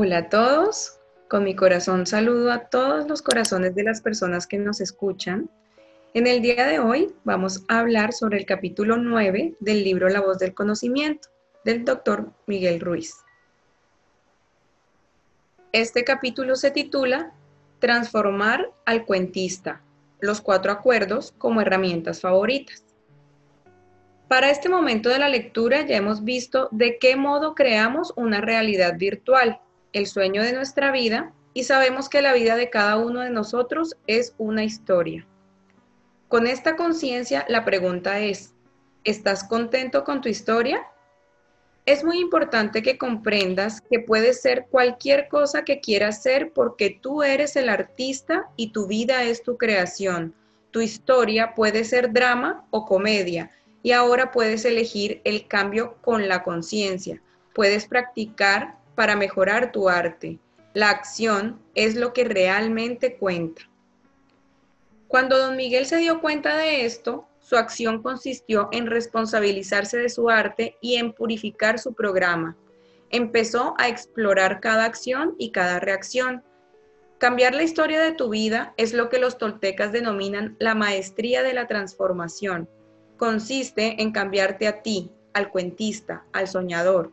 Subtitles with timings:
[0.00, 4.56] Hola a todos, con mi corazón saludo a todos los corazones de las personas que
[4.56, 5.50] nos escuchan.
[6.14, 10.20] En el día de hoy vamos a hablar sobre el capítulo 9 del libro La
[10.20, 11.30] voz del conocimiento
[11.64, 13.12] del doctor Miguel Ruiz.
[15.72, 17.32] Este capítulo se titula
[17.80, 19.80] Transformar al cuentista,
[20.20, 22.84] los cuatro acuerdos como herramientas favoritas.
[24.28, 28.96] Para este momento de la lectura ya hemos visto de qué modo creamos una realidad
[28.96, 29.60] virtual,
[29.92, 33.96] el sueño de nuestra vida, y sabemos que la vida de cada uno de nosotros
[34.06, 35.26] es una historia.
[36.28, 38.54] Con esta conciencia, la pregunta es,
[39.02, 40.86] ¿estás contento con tu historia?
[41.86, 47.22] Es muy importante que comprendas que puedes ser cualquier cosa que quieras ser porque tú
[47.22, 50.34] eres el artista y tu vida es tu creación.
[50.70, 53.50] Tu historia puede ser drama o comedia
[53.82, 57.22] y ahora puedes elegir el cambio con la conciencia.
[57.54, 60.40] Puedes practicar para mejorar tu arte.
[60.74, 63.62] La acción es lo que realmente cuenta.
[65.06, 70.30] Cuando don Miguel se dio cuenta de esto, su acción consistió en responsabilizarse de su
[70.30, 72.56] arte y en purificar su programa.
[73.10, 76.42] Empezó a explorar cada acción y cada reacción.
[77.18, 81.54] Cambiar la historia de tu vida es lo que los toltecas denominan la maestría de
[81.54, 82.68] la transformación.
[83.16, 87.12] Consiste en cambiarte a ti, al cuentista, al soñador.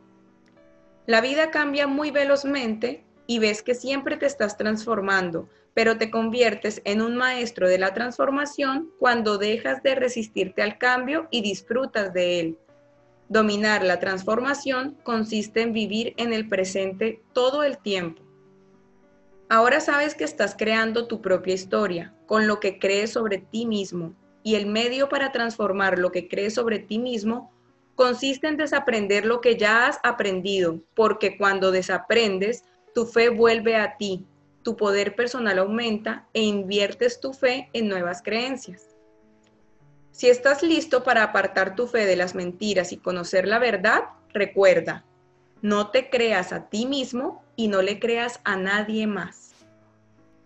[1.08, 6.82] La vida cambia muy velozmente y ves que siempre te estás transformando, pero te conviertes
[6.84, 12.40] en un maestro de la transformación cuando dejas de resistirte al cambio y disfrutas de
[12.40, 12.58] él.
[13.30, 18.22] Dominar la transformación consiste en vivir en el presente todo el tiempo.
[19.50, 24.16] Ahora sabes que estás creando tu propia historia, con lo que crees sobre ti mismo,
[24.44, 27.52] y el medio para transformar lo que crees sobre ti mismo
[27.96, 33.98] consiste en desaprender lo que ya has aprendido, porque cuando desaprendes, tu fe vuelve a
[33.98, 34.26] ti,
[34.64, 38.96] tu poder personal aumenta e inviertes tu fe en nuevas creencias.
[40.12, 44.04] Si estás listo para apartar tu fe de las mentiras y conocer la verdad,
[44.34, 45.06] recuerda,
[45.62, 49.54] no te creas a ti mismo y no le creas a nadie más.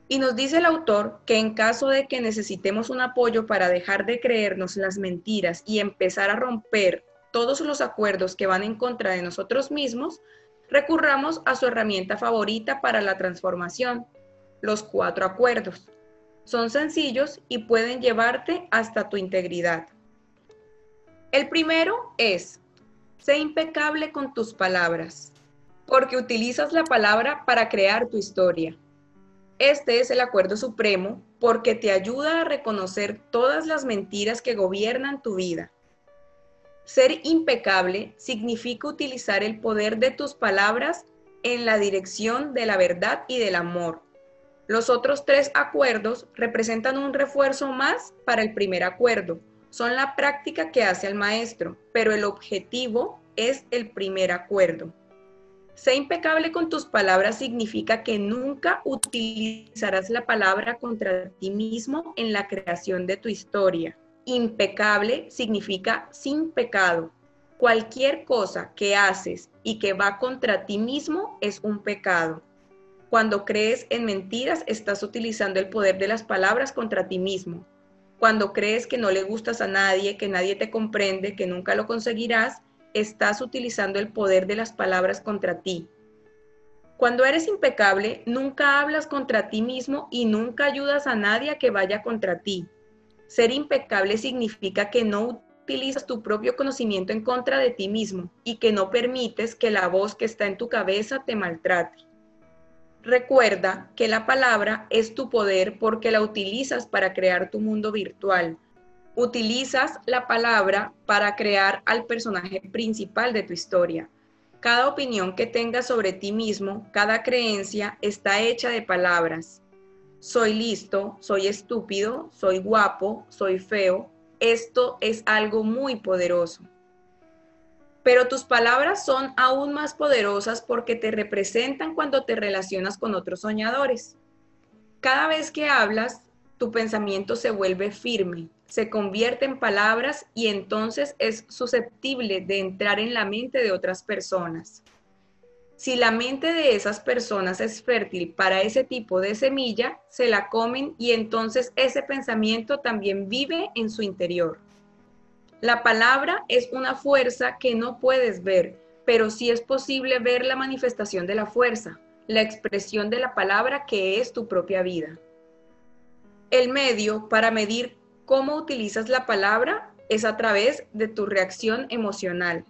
[0.07, 4.07] Y nos dice el autor que en caso de que necesitemos un apoyo para dejar
[4.07, 9.11] de creernos las mentiras y empezar a romper todos los acuerdos que van en contra
[9.11, 10.21] de nosotros mismos,
[10.69, 14.05] recurramos a su herramienta favorita para la transformación,
[14.61, 15.87] los cuatro acuerdos.
[16.43, 19.87] Son sencillos y pueden llevarte hasta tu integridad.
[21.31, 22.59] El primero es,
[23.19, 25.31] sé impecable con tus palabras,
[25.85, 28.75] porque utilizas la palabra para crear tu historia.
[29.59, 35.21] Este es el acuerdo supremo porque te ayuda a reconocer todas las mentiras que gobiernan
[35.21, 35.71] tu vida
[36.89, 41.05] ser impecable significa utilizar el poder de tus palabras
[41.43, 44.01] en la dirección de la verdad y del amor.
[44.65, 49.39] Los otros tres acuerdos representan un refuerzo más para el primer acuerdo.
[49.69, 54.91] Son la práctica que hace el maestro, pero el objetivo es el primer acuerdo.
[55.75, 62.33] Sé impecable con tus palabras significa que nunca utilizarás la palabra contra ti mismo en
[62.33, 63.95] la creación de tu historia.
[64.31, 67.11] Impecable significa sin pecado.
[67.57, 72.43] Cualquier cosa que haces y que va contra ti mismo es un pecado.
[73.09, 77.65] Cuando crees en mentiras, estás utilizando el poder de las palabras contra ti mismo.
[78.19, 81.87] Cuando crees que no le gustas a nadie, que nadie te comprende, que nunca lo
[81.87, 82.61] conseguirás,
[82.93, 85.89] estás utilizando el poder de las palabras contra ti.
[86.97, 91.71] Cuando eres impecable, nunca hablas contra ti mismo y nunca ayudas a nadie a que
[91.71, 92.67] vaya contra ti.
[93.29, 98.55] Ser impecable significa que no utilizas tu propio conocimiento en contra de ti mismo y
[98.55, 102.07] que no permites que la voz que está en tu cabeza te maltrate.
[103.03, 108.57] Recuerda que la palabra es tu poder porque la utilizas para crear tu mundo virtual.
[109.13, 114.09] Utilizas la palabra para crear al personaje principal de tu historia.
[114.59, 119.61] Cada opinión que tengas sobre ti mismo, cada creencia está hecha de palabras
[120.19, 124.11] soy listo, soy estúpido, soy guapo, soy feo.
[124.39, 126.63] Esto es algo muy poderoso.
[128.03, 133.41] Pero tus palabras son aún más poderosas porque te representan cuando te relacionas con otros
[133.41, 134.17] soñadores.
[134.99, 136.21] Cada vez que hablas,
[136.57, 142.99] tu pensamiento se vuelve firme, se convierte en palabras y entonces es susceptible de entrar
[142.99, 144.83] en la mente de otras personas.
[145.79, 150.49] Si la mente de esas personas es fértil para ese tipo de semilla, se la
[150.49, 154.59] comen y entonces ese pensamiento también vive en su interior.
[155.61, 160.57] La palabra es una fuerza que no puedes ver, pero sí es posible ver la
[160.57, 161.97] manifestación de la fuerza.
[162.27, 165.17] la expresión de la palabra que es tu propia vida.
[166.51, 172.65] El medio para medir cómo utilizas la palabra es a través de tu reacción emocional.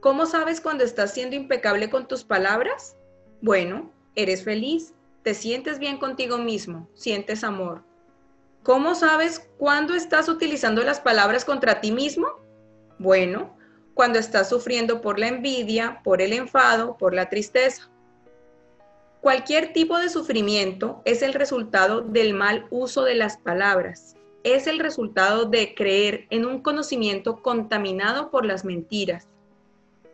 [0.00, 2.96] ¿Cómo sabes cuando estás siendo impecable con tus palabras?
[3.42, 7.84] Bueno, eres feliz, te sientes bien contigo mismo, sientes amor.
[8.62, 12.28] ¿Cómo sabes cuándo estás utilizando las palabras contra ti mismo?
[12.98, 13.54] Bueno,
[13.92, 17.90] cuando estás sufriendo por la envidia, por el enfado, por la tristeza.
[19.20, 24.16] Cualquier tipo de sufrimiento es el resultado del mal uso de las palabras.
[24.44, 29.28] Es el resultado de creer en un conocimiento contaminado por las mentiras.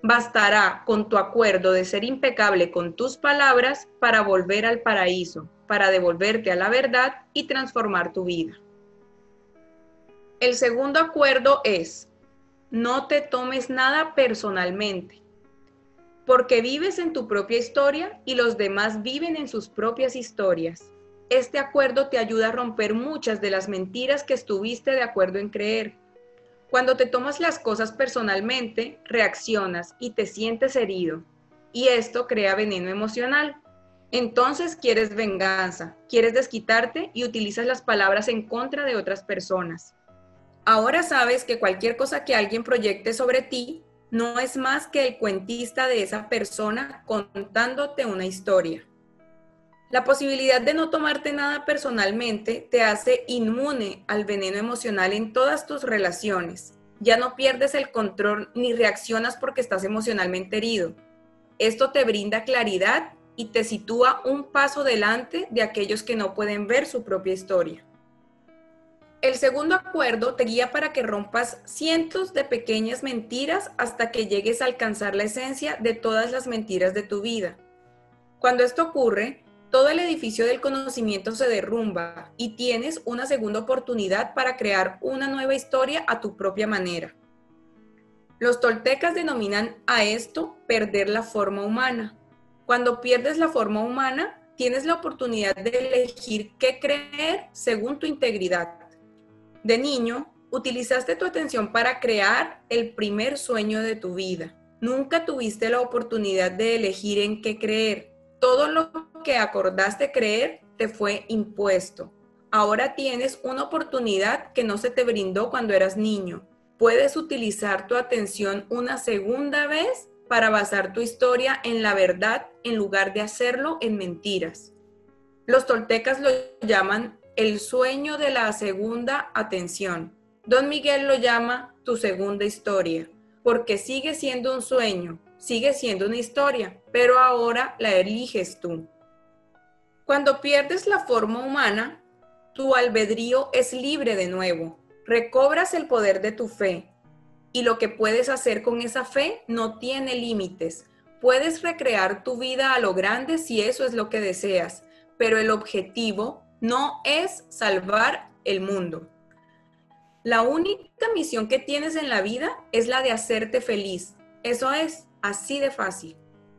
[0.09, 5.91] Bastará con tu acuerdo de ser impecable con tus palabras para volver al paraíso, para
[5.91, 8.55] devolverte a la verdad y transformar tu vida.
[10.39, 12.09] El segundo acuerdo es,
[12.71, 15.27] no te tomes nada personalmente
[16.25, 20.89] porque vives en tu propia historia y los demás viven en sus propias historias.
[21.31, 25.49] Este acuerdo te ayuda a romper muchas de las mentiras que estuviste de acuerdo en
[25.49, 25.95] creer.
[26.71, 31.23] Cuando te tomas las cosas personalmente, reaccionas y te sientes herido.
[31.73, 33.57] Y esto crea veneno emocional.
[34.11, 39.95] Entonces quieres venganza, quieres desquitarte y utilizas las palabras en contra de otras personas.
[40.65, 45.19] Ahora sabes que cualquier cosa que alguien proyecte sobre ti no es más que el
[45.19, 48.85] cuentista de esa persona contándote una historia.
[49.91, 55.67] La posibilidad de no tomarte nada personalmente te hace inmune al veneno emocional en todas
[55.67, 56.75] tus relaciones.
[56.99, 60.95] Ya no pierdes el control ni reaccionas porque estás emocionalmente herido.
[61.59, 66.67] Esto te brinda claridad y te sitúa un paso delante de aquellos que no pueden
[66.67, 67.85] ver su propia historia.
[69.23, 74.63] El segundo acuerdo te guía para que rompas cientos de pequeñas mentiras hasta que llegues
[74.63, 77.57] a alcanzar la esencia de todas las mentiras de tu vida.
[78.39, 84.35] Cuando esto ocurre, todo el edificio del conocimiento se derrumba y tienes una segunda oportunidad
[84.35, 87.15] para crear una nueva historia a tu propia manera.
[88.39, 92.17] Los toltecas denominan a esto perder la forma humana.
[92.67, 98.75] Cuando pierdes la forma humana, tienes la oportunidad de elegir qué creer según tu integridad.
[99.63, 104.55] De niño, utilizaste tu atención para crear el primer sueño de tu vida.
[104.81, 108.13] Nunca tuviste la oportunidad de elegir en qué creer.
[108.41, 108.93] Todo lo
[109.27, 112.13] que acordaste creer te fue impuesto.
[112.53, 116.47] Ahora tienes una oportunidad que no se te brindó cuando eras niño.
[116.79, 122.77] Puedes utilizar tu atención una segunda vez para basar tu historia en la verdad en
[122.77, 124.73] lugar de hacerlo en mentiras.
[125.45, 126.31] Los toltecas lo
[126.61, 130.17] llaman el sueño de la segunda atención.
[130.45, 133.11] Don Miguel lo llama tu segunda historia,
[133.43, 138.87] porque sigue siendo un sueño, sigue siendo una historia, pero ahora la eliges tú.
[140.07, 142.01] Cuando pierdes la forma humana,
[142.55, 146.89] tu albedrío es libre de nuevo, recobras el poder de tu fe,
[147.53, 150.85] y lo que puedes hacer con esa fe no tiene límites.
[151.21, 154.85] Puedes recrear tu vida a lo grande si eso es lo que deseas,
[155.19, 159.11] pero el objetivo no es salvar el mundo.
[160.23, 164.15] La única misión que tienes en la vida es la de hacerte feliz.
[164.45, 166.17] Eso es así de fácil.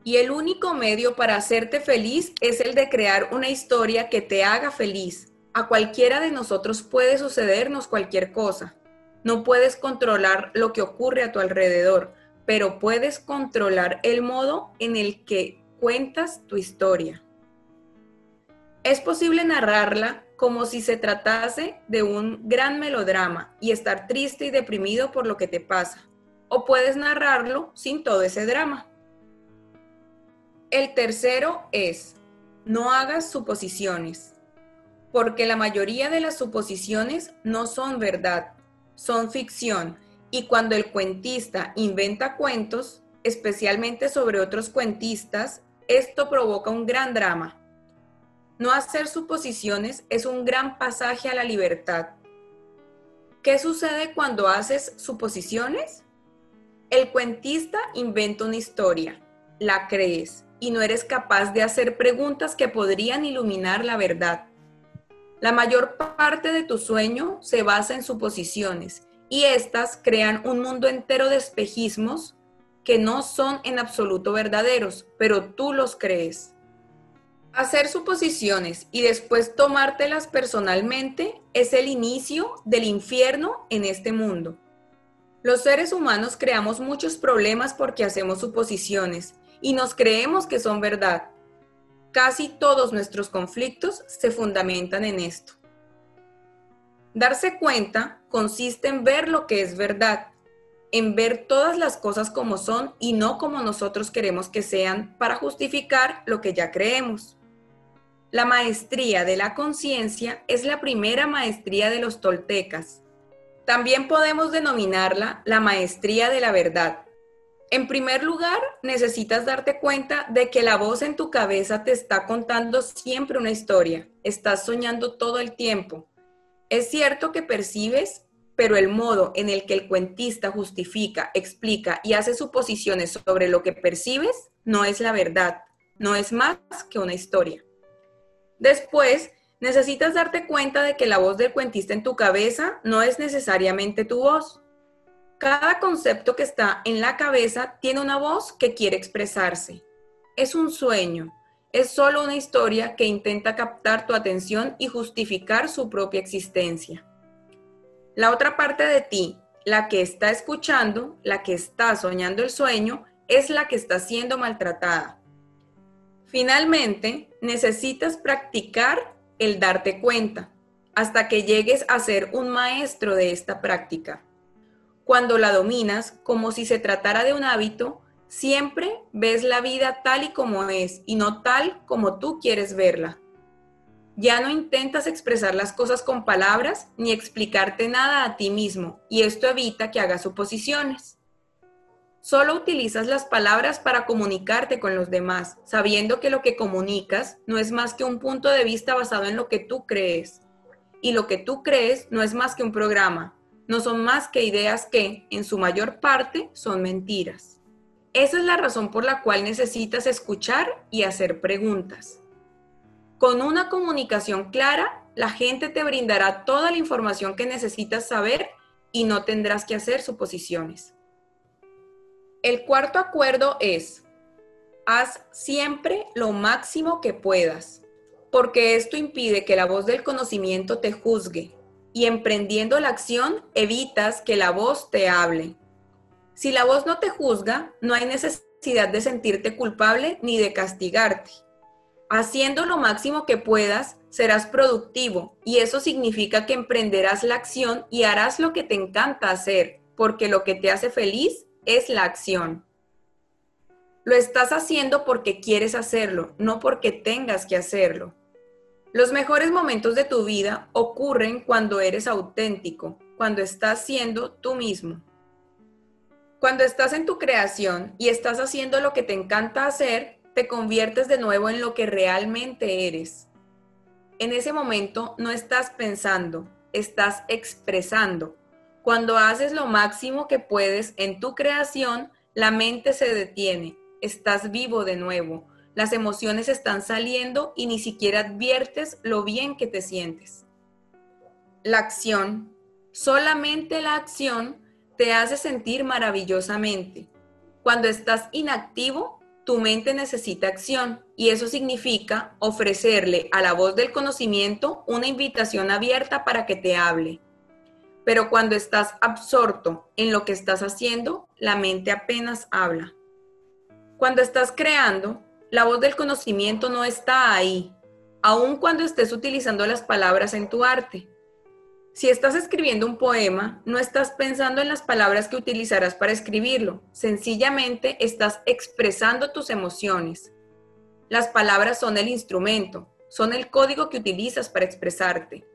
[0.07, 4.45] Y el único medio para hacerte feliz es el de crear una historia que te
[4.45, 5.33] haga feliz.
[5.53, 8.77] A cualquiera de nosotros puede sucedernos cualquier cosa.
[9.25, 12.13] No puedes controlar lo que ocurre a tu alrededor,
[12.45, 17.21] pero puedes controlar el modo en el que cuentas tu historia.
[18.83, 24.51] Es posible narrarla como si se tratase de un gran melodrama y estar triste y
[24.51, 26.07] deprimido por lo que te pasa.
[26.47, 28.89] O puedes narrarlo sin todo ese drama.
[30.69, 32.15] El tercero es,
[32.65, 34.33] no hagas suposiciones,
[35.11, 38.53] porque la mayoría de las suposiciones no son verdad,
[38.95, 39.97] son ficción,
[40.29, 47.57] y cuando el cuentista inventa cuentos, especialmente sobre otros cuentistas, esto provoca un gran drama
[48.59, 52.09] no hacer suposiciones es un gran pasaje a la libertad.
[53.43, 56.03] ¿Qué sucede cuando haces suposiciones?
[56.89, 59.21] El cuentista inventa una historia,
[59.59, 64.45] la crees y no eres capaz de hacer preguntas que podrían iluminar la verdad.
[65.39, 70.87] La mayor parte de tu sueño se basa en suposiciones y éstas crean un mundo
[70.87, 72.35] entero de espejismos
[72.83, 76.53] que no son en absoluto verdaderos, pero tú los crees.
[77.53, 84.57] Hacer suposiciones y después tomártelas personalmente es el inicio del infierno en este mundo.
[85.43, 91.29] Los seres humanos creamos muchos problemas porque hacemos suposiciones y nos creemos que son verdad.
[92.11, 95.53] Casi todos nuestros conflictos se fundamentan en esto.
[97.13, 100.27] Darse cuenta consiste en ver lo que es verdad,
[100.91, 105.35] en ver todas las cosas como son y no como nosotros queremos que sean para
[105.35, 107.37] justificar lo que ya creemos.
[108.29, 113.01] La maestría de la conciencia es la primera maestría de los toltecas.
[113.65, 117.06] También podemos denominarla la maestría de la verdad.
[117.69, 122.25] En primer lugar, necesitas darte cuenta de que la voz en tu cabeza te está
[122.25, 124.09] contando siempre una historia.
[124.23, 126.09] Estás soñando todo el tiempo.
[126.69, 132.13] Es cierto que percibes pero el modo en el que el cuentista justifica, explica y
[132.13, 135.61] hace suposiciones sobre lo que percibes no es la verdad,
[135.99, 136.57] no es más
[136.89, 137.63] que una historia.
[138.57, 143.19] Después, necesitas darte cuenta de que la voz del cuentista en tu cabeza no es
[143.19, 144.59] necesariamente tu voz.
[145.37, 149.83] Cada concepto que está en la cabeza tiene una voz que quiere expresarse.
[150.35, 151.31] Es un sueño,
[151.71, 157.05] es solo una historia que intenta captar tu atención y justificar su propia existencia.
[158.15, 163.05] La otra parte de ti, la que está escuchando, la que está soñando el sueño,
[163.27, 165.19] es la que está siendo maltratada.
[166.25, 170.49] Finalmente, necesitas practicar el darte cuenta
[170.95, 174.23] hasta que llegues a ser un maestro de esta práctica.
[175.07, 180.25] Cuando la dominas, como si se tratara de un hábito, siempre ves la vida tal
[180.25, 183.17] y como es y no tal como tú quieres verla.
[184.17, 189.21] Ya no intentas expresar las cosas con palabras ni explicarte nada a ti mismo y
[189.21, 191.17] esto evita que hagas suposiciones.
[192.19, 197.57] Solo utilizas las palabras para comunicarte con los demás, sabiendo que lo que comunicas no
[197.57, 200.41] es más que un punto de vista basado en lo que tú crees.
[201.01, 203.36] Y lo que tú crees no es más que un programa,
[203.67, 207.59] no son más que ideas que, en su mayor parte, son mentiras.
[208.13, 212.21] Esa es la razón por la cual necesitas escuchar y hacer preguntas.
[213.17, 218.49] Con una comunicación clara, la gente te brindará toda la información que necesitas saber
[218.91, 220.95] y no tendrás que hacer suposiciones.
[222.43, 224.03] El cuarto acuerdo es,
[224.85, 227.81] haz siempre lo máximo que puedas,
[228.31, 231.56] porque esto impide que la voz del conocimiento te juzgue
[231.97, 235.55] y emprendiendo la acción evitas que la voz te hable.
[236.35, 241.31] Si la voz no te juzga, no hay necesidad de sentirte culpable ni de castigarte
[242.07, 248.03] Haciendo lo máximo que puedas, serás productivo y eso significa que emprenderás la acción y
[248.03, 252.63] harás lo que te encanta hacer, porque lo que te hace feliz es la acción.
[254.05, 258.13] Lo estás haciendo porque quieres hacerlo, no porque tengas que hacerlo.
[258.93, 265.01] Los mejores momentos de tu vida ocurren cuando eres auténtico, cuando estás siendo tú mismo.
[266.39, 271.07] Cuando estás en tu creación y estás haciendo lo que te encanta hacer, te conviertes
[271.07, 273.27] de nuevo en lo que realmente eres.
[274.19, 278.37] En ese momento no estás pensando, estás expresando.
[278.83, 284.85] Cuando haces lo máximo que puedes en tu creación, la mente se detiene, estás vivo
[284.85, 290.47] de nuevo, las emociones están saliendo y ni siquiera adviertes lo bien que te sientes.
[291.61, 292.51] La acción,
[292.93, 294.57] solamente la acción,
[294.97, 297.07] te hace sentir maravillosamente.
[297.61, 303.91] Cuando estás inactivo, tu mente necesita acción y eso significa ofrecerle a la voz del
[303.91, 307.21] conocimiento una invitación abierta para que te hable.
[308.03, 312.95] Pero cuando estás absorto en lo que estás haciendo, la mente apenas habla.
[313.97, 317.73] Cuando estás creando, la voz del conocimiento no está ahí,
[318.21, 321.07] aun cuando estés utilizando las palabras en tu arte.
[321.93, 326.83] Si estás escribiendo un poema, no estás pensando en las palabras que utilizarás para escribirlo,
[326.91, 330.31] sencillamente estás expresando tus emociones.
[331.09, 335.47] Las palabras son el instrumento, son el código que utilizas para expresarte.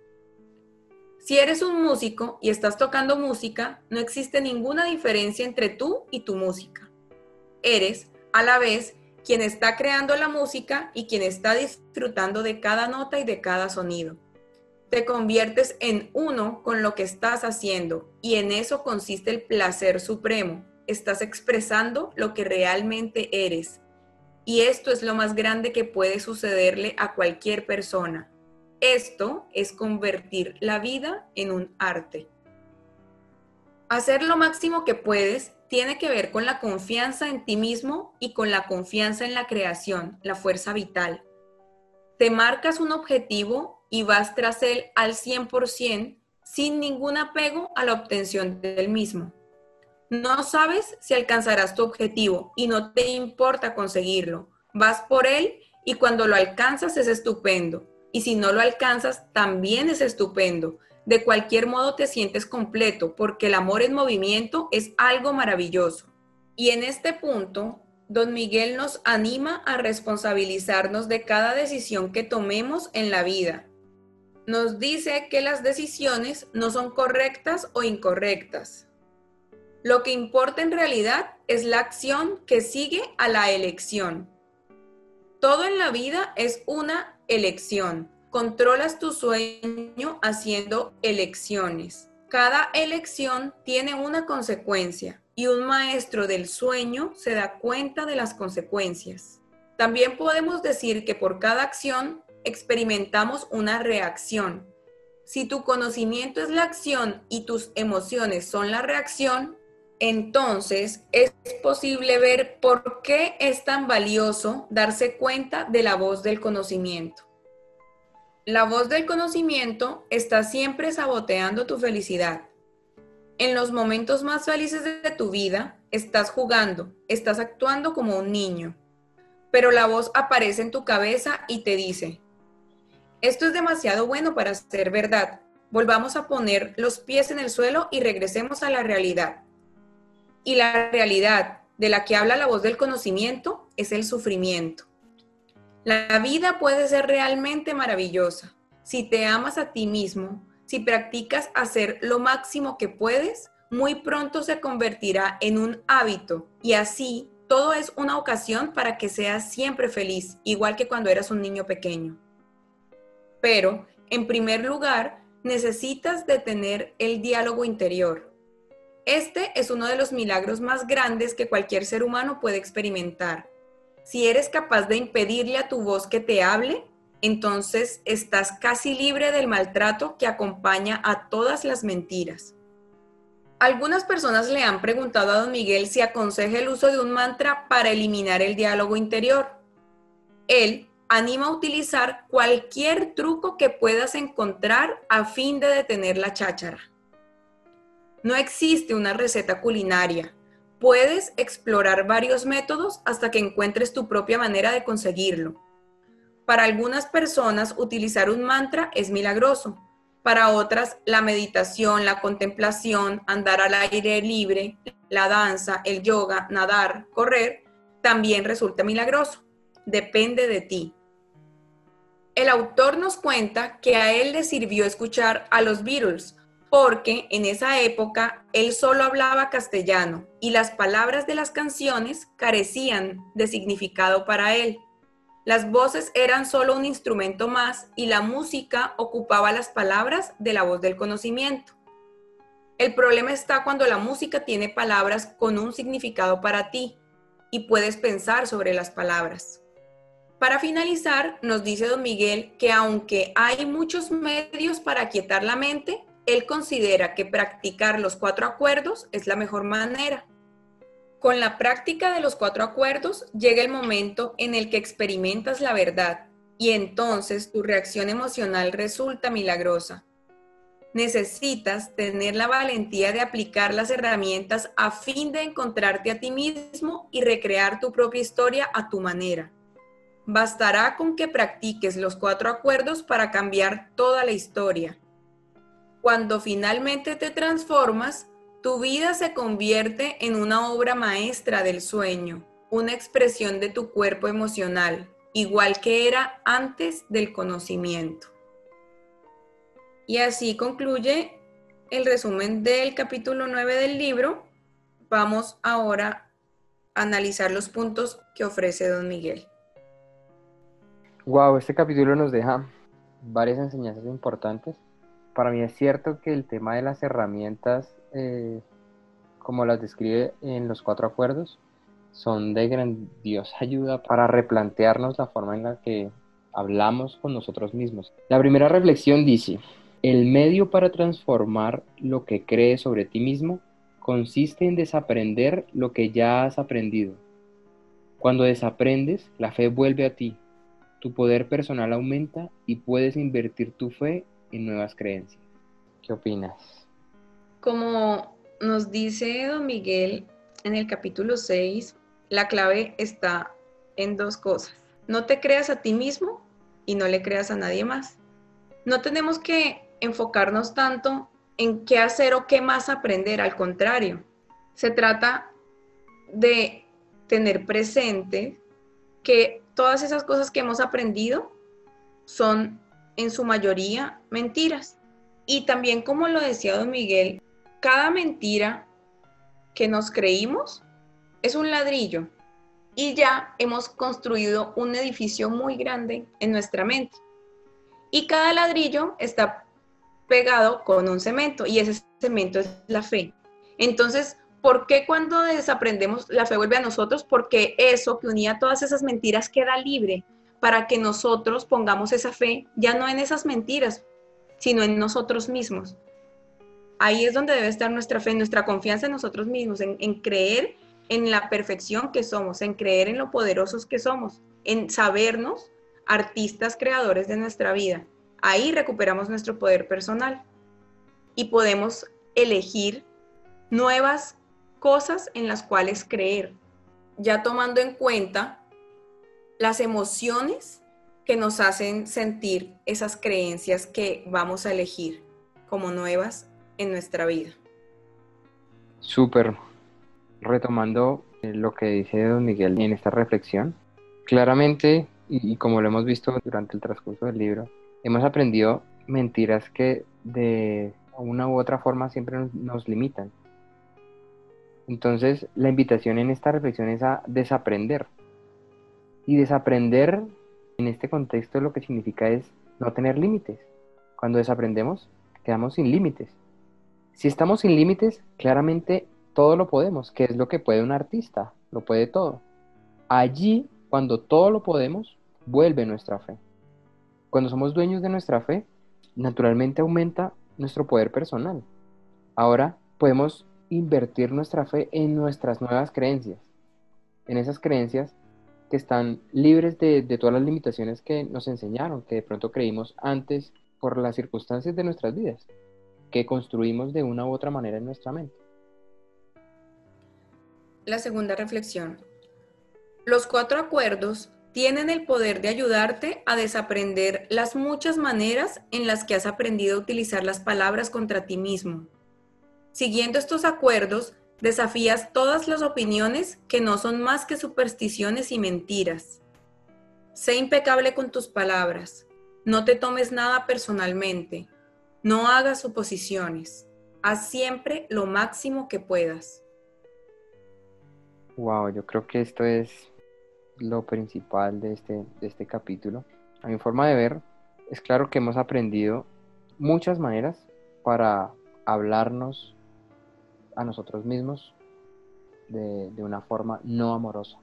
[1.19, 6.21] Si eres un músico y estás tocando música, no existe ninguna diferencia entre tú y
[6.21, 6.91] tu música.
[7.63, 12.89] Eres, a la vez, quien está creando la música y quien está disfrutando de cada
[12.89, 14.17] nota y de cada sonido
[14.93, 20.01] te conviertes en uno con lo que estás haciendo y en eso consiste el placer
[20.01, 20.67] supremo.
[20.87, 23.81] Estás expresando lo que realmente eres.
[24.45, 28.31] Y esto es lo más grande que puede sucederle a cualquier persona.
[28.83, 32.29] Esto es convertir la vida en un arte.
[33.89, 38.35] Hacer lo máximo que puedes tiene que ver con la confianza en ti mismo y
[38.35, 41.25] con la confianza en la creación, la fuerza vital.
[42.19, 47.95] Te marcas un objetivo y vas tras él al 100% sin ningún apego a la
[47.95, 49.33] obtención del mismo.
[50.11, 54.51] No sabes si alcanzarás tu objetivo y no te importa conseguirlo.
[54.75, 57.89] Vas por él y cuando lo alcanzas es estupendo.
[58.13, 60.77] Y si no lo alcanzas, también es estupendo.
[61.05, 66.07] De cualquier modo te sientes completo porque el amor en movimiento es algo maravilloso.
[66.55, 72.91] Y en este punto, don Miguel nos anima a responsabilizarnos de cada decisión que tomemos
[72.93, 73.67] en la vida.
[74.47, 78.89] Nos dice que las decisiones no son correctas o incorrectas.
[79.83, 84.29] Lo que importa en realidad es la acción que sigue a la elección.
[85.41, 88.12] Todo en la vida es una elección.
[88.33, 92.09] Controlas tu sueño haciendo elecciones.
[92.31, 98.33] Cada elección tiene una consecuencia y un maestro del sueño se da cuenta de las
[98.33, 99.43] consecuencias.
[99.77, 104.67] También podemos decir que por cada acción experimentamos una reacción.
[105.27, 109.59] Si tu conocimiento es la acción y tus emociones son la reacción,
[109.99, 116.41] entonces es posible ver por qué es tan valioso darse cuenta de la voz del
[116.41, 117.25] conocimiento.
[118.45, 122.49] La voz del conocimiento está siempre saboteando tu felicidad.
[123.39, 128.77] En los momentos más felices de tu vida, estás jugando, estás actuando como un niño,
[129.53, 132.21] pero la voz aparece en tu cabeza y te dice,
[133.21, 137.87] esto es demasiado bueno para ser verdad, volvamos a poner los pies en el suelo
[137.93, 139.45] y regresemos a la realidad.
[140.43, 144.92] Y la realidad de la que habla la voz del conocimiento es el sufrimiento.
[145.85, 151.99] La vida puede ser realmente maravillosa si te amas a ti mismo, si practicas hacer
[152.03, 157.93] lo máximo que puedes, muy pronto se convertirá en un hábito y así todo es
[157.97, 162.19] una ocasión para que seas siempre feliz, igual que cuando eras un niño pequeño.
[163.41, 168.33] Pero, en primer lugar, necesitas de tener el diálogo interior,
[169.05, 173.51] este es uno de los milagros más grandes que cualquier ser humano puede experimentar.
[174.05, 176.85] Si eres capaz de impedirle a tu voz que te hable,
[177.21, 182.55] entonces estás casi libre del maltrato que acompaña a todas las mentiras.
[183.61, 187.69] Algunas personas le han preguntado a don Miguel si aconseja el uso de un mantra
[187.69, 189.47] para eliminar el diálogo interior.
[190.49, 196.81] Él anima a utilizar cualquier truco que puedas encontrar a fin de detener la cháchara.
[198.25, 200.35] No existe una receta culinaria.
[200.83, 205.63] Puedes explorar varios métodos hasta que encuentres tu propia manera de conseguirlo.
[206.45, 209.79] Para algunas personas utilizar un mantra es milagroso.
[210.25, 214.77] Para otras, la meditación, la contemplación, andar al aire libre,
[215.09, 217.63] la danza, el yoga, nadar, correr,
[218.01, 219.45] también resulta milagroso.
[219.87, 220.97] Depende de ti.
[222.35, 226.37] El autor nos cuenta que a él le sirvió escuchar a los Beatles,
[226.73, 233.31] porque en esa época él solo hablaba castellano y las palabras de las canciones carecían
[233.35, 234.79] de significado para él.
[235.45, 240.63] Las voces eran solo un instrumento más y la música ocupaba las palabras de la
[240.63, 241.75] voz del conocimiento.
[242.79, 246.97] El problema está cuando la música tiene palabras con un significado para ti
[247.51, 249.61] y puedes pensar sobre las palabras.
[250.39, 256.03] Para finalizar, nos dice don Miguel que aunque hay muchos medios para quietar la mente,
[256.27, 260.27] él considera que practicar los cuatro acuerdos es la mejor manera.
[261.19, 265.73] Con la práctica de los cuatro acuerdos llega el momento en el que experimentas la
[265.73, 266.27] verdad
[266.59, 270.05] y entonces tu reacción emocional resulta milagrosa.
[270.95, 277.09] Necesitas tener la valentía de aplicar las herramientas a fin de encontrarte a ti mismo
[277.11, 279.51] y recrear tu propia historia a tu manera.
[280.27, 284.99] Bastará con que practiques los cuatro acuerdos para cambiar toda la historia
[286.03, 288.29] cuando finalmente te transformas,
[288.61, 294.27] tu vida se convierte en una obra maestra del sueño, una expresión de tu cuerpo
[294.27, 298.27] emocional, igual que era antes del conocimiento.
[300.09, 301.39] Y así concluye
[301.93, 304.43] el resumen del capítulo 9 del libro.
[305.09, 306.33] Vamos ahora
[306.97, 309.47] a analizar los puntos que ofrece don Miguel.
[311.27, 312.69] Wow, este capítulo nos deja
[313.23, 314.75] varias enseñanzas importantes
[315.35, 318.61] para mí es cierto que el tema de las herramientas, eh,
[319.39, 321.59] como las describe en los cuatro acuerdos,
[322.13, 326.11] son de grandiosa ayuda para replantearnos la forma en la que
[326.53, 328.13] hablamos con nosotros mismos.
[328.29, 329.59] La primera reflexión dice,
[330.03, 333.61] el medio para transformar lo que crees sobre ti mismo
[334.01, 337.15] consiste en desaprender lo que ya has aprendido.
[338.19, 340.37] Cuando desaprendes, la fe vuelve a ti,
[341.01, 345.43] tu poder personal aumenta y puedes invertir tu fe y nuevas creencias.
[346.03, 346.87] ¿Qué opinas?
[347.61, 350.27] Como nos dice don Miguel
[350.63, 351.97] en el capítulo 6,
[352.29, 353.53] la clave está
[353.97, 354.75] en dos cosas.
[355.09, 356.47] No te creas a ti mismo
[356.87, 358.19] y no le creas a nadie más.
[358.85, 364.23] No tenemos que enfocarnos tanto en qué hacer o qué más aprender, al contrario,
[364.75, 365.51] se trata
[366.33, 366.85] de
[367.27, 368.61] tener presente
[369.23, 371.53] que todas esas cosas que hemos aprendido
[372.25, 372.81] son
[373.17, 374.99] en su mayoría mentiras.
[375.47, 377.43] Y también, como lo decía don Miguel,
[377.81, 378.87] cada mentira
[379.75, 380.83] que nos creímos
[381.43, 382.29] es un ladrillo
[382.95, 387.17] y ya hemos construido un edificio muy grande en nuestra mente.
[388.11, 389.65] Y cada ladrillo está
[390.29, 393.35] pegado con un cemento y ese cemento es la fe.
[393.79, 397.25] Entonces, ¿por qué cuando desaprendemos la fe vuelve a nosotros?
[397.25, 400.25] Porque eso que unía todas esas mentiras queda libre
[400.63, 404.05] para que nosotros pongamos esa fe ya no en esas mentiras,
[404.59, 405.97] sino en nosotros mismos.
[407.01, 410.77] Ahí es donde debe estar nuestra fe, nuestra confianza en nosotros mismos, en, creer
[411.09, 415.73] en la perfección que somos, en creer en lo poderosos que somos, en sabernos
[416.07, 418.07] artistas creadores de nuestra vida.
[418.41, 420.45] Ahí recuperamos nuestro poder personal
[421.35, 423.05] y podemos elegir
[423.71, 424.37] nuevas
[424.79, 426.53] cosas en las cuales creer,
[427.17, 428.62] ya tomando en cuenta
[429.59, 430.83] las emociones
[431.25, 435.23] que nos hacen sentir esas creencias que vamos a elegir
[435.69, 437.51] como nuevas en nuestra vida.
[439.01, 439.57] Súper.
[440.41, 443.75] Retomando eh, lo que dice don Miguel en esta reflexión,
[444.25, 447.69] claramente, y, como lo hemos visto durante el transcurso del libro,
[448.03, 453.31] hemos aprendido mentiras que de una u otra forma siempre nos, limitan.
[454.89, 458.07] Entonces, la invitación en esta reflexión es a desaprender.
[459.27, 460.23] Y desaprender
[460.79, 463.59] en este contexto lo que significa es no tener límites.
[464.17, 465.09] Cuando desaprendemos,
[465.45, 466.31] quedamos sin límites.
[467.15, 471.53] Si estamos sin límites, claramente todo lo podemos, que es lo que puede un artista,
[471.71, 472.41] lo puede todo.
[473.09, 476.37] Allí, cuando todo lo podemos, vuelve nuestra fe.
[477.31, 478.65] Cuando somos dueños de nuestra fe,
[479.17, 481.63] naturalmente aumenta nuestro poder personal.
[482.35, 486.39] Ahora podemos invertir nuestra fe en nuestras nuevas creencias,
[487.27, 488.15] en esas creencias
[488.73, 493.53] que están libres de, todas las limitaciones que nos enseñaron, que de pronto creímos antes
[493.79, 495.47] por las circunstancias de nuestras vidas,
[496.11, 498.35] que construimos de una u otra manera en nuestra mente.
[500.87, 501.99] La segunda reflexión.
[503.05, 509.05] Los cuatro acuerdos tienen el poder de ayudarte a desaprender las muchas maneras en las
[509.05, 511.89] que has aprendido a utilizar las palabras contra ti mismo.
[512.71, 519.23] Siguiendo estos acuerdos, desafías todas las opiniones que no son más que supersticiones y mentiras.
[520.15, 522.07] Sé impecable con tus palabras.
[522.45, 524.49] No te tomes nada personalmente.
[525.03, 526.69] No hagas suposiciones.
[527.03, 529.43] Haz siempre lo máximo que puedas.
[531.37, 532.93] Wow, yo creo que esto es
[533.59, 536.05] lo principal de este, de este capítulo.
[536.43, 537.21] A mi forma de ver,
[537.71, 539.07] es claro que hemos aprendido
[539.59, 540.47] muchas maneras
[540.83, 541.33] para
[541.65, 542.55] hablarnos
[543.57, 544.55] a nosotros mismos
[545.49, 547.39] de, una forma no amorosa.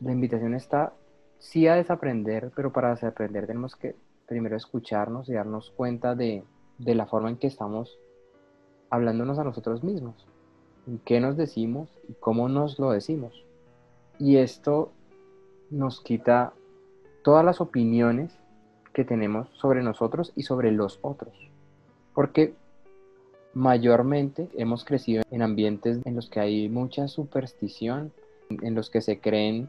[0.00, 0.92] La invitación está
[1.38, 6.44] sí a desaprender, pero para desaprender tenemos que primero escucharnos y darnos cuenta de,
[6.78, 7.98] de la forma en que estamos
[8.90, 10.26] hablándonos a nosotros mismos,
[10.86, 13.44] en qué nos decimos y cómo nos lo decimos.
[14.18, 14.92] Y esto
[15.70, 16.52] nos quita
[17.22, 18.36] todas las opiniones
[18.92, 21.34] que tenemos sobre nosotros y sobre los otros.
[22.14, 22.54] Porque
[23.54, 28.12] mayormente hemos crecido en ambientes en los que hay mucha superstición,
[28.48, 29.68] en los que se creen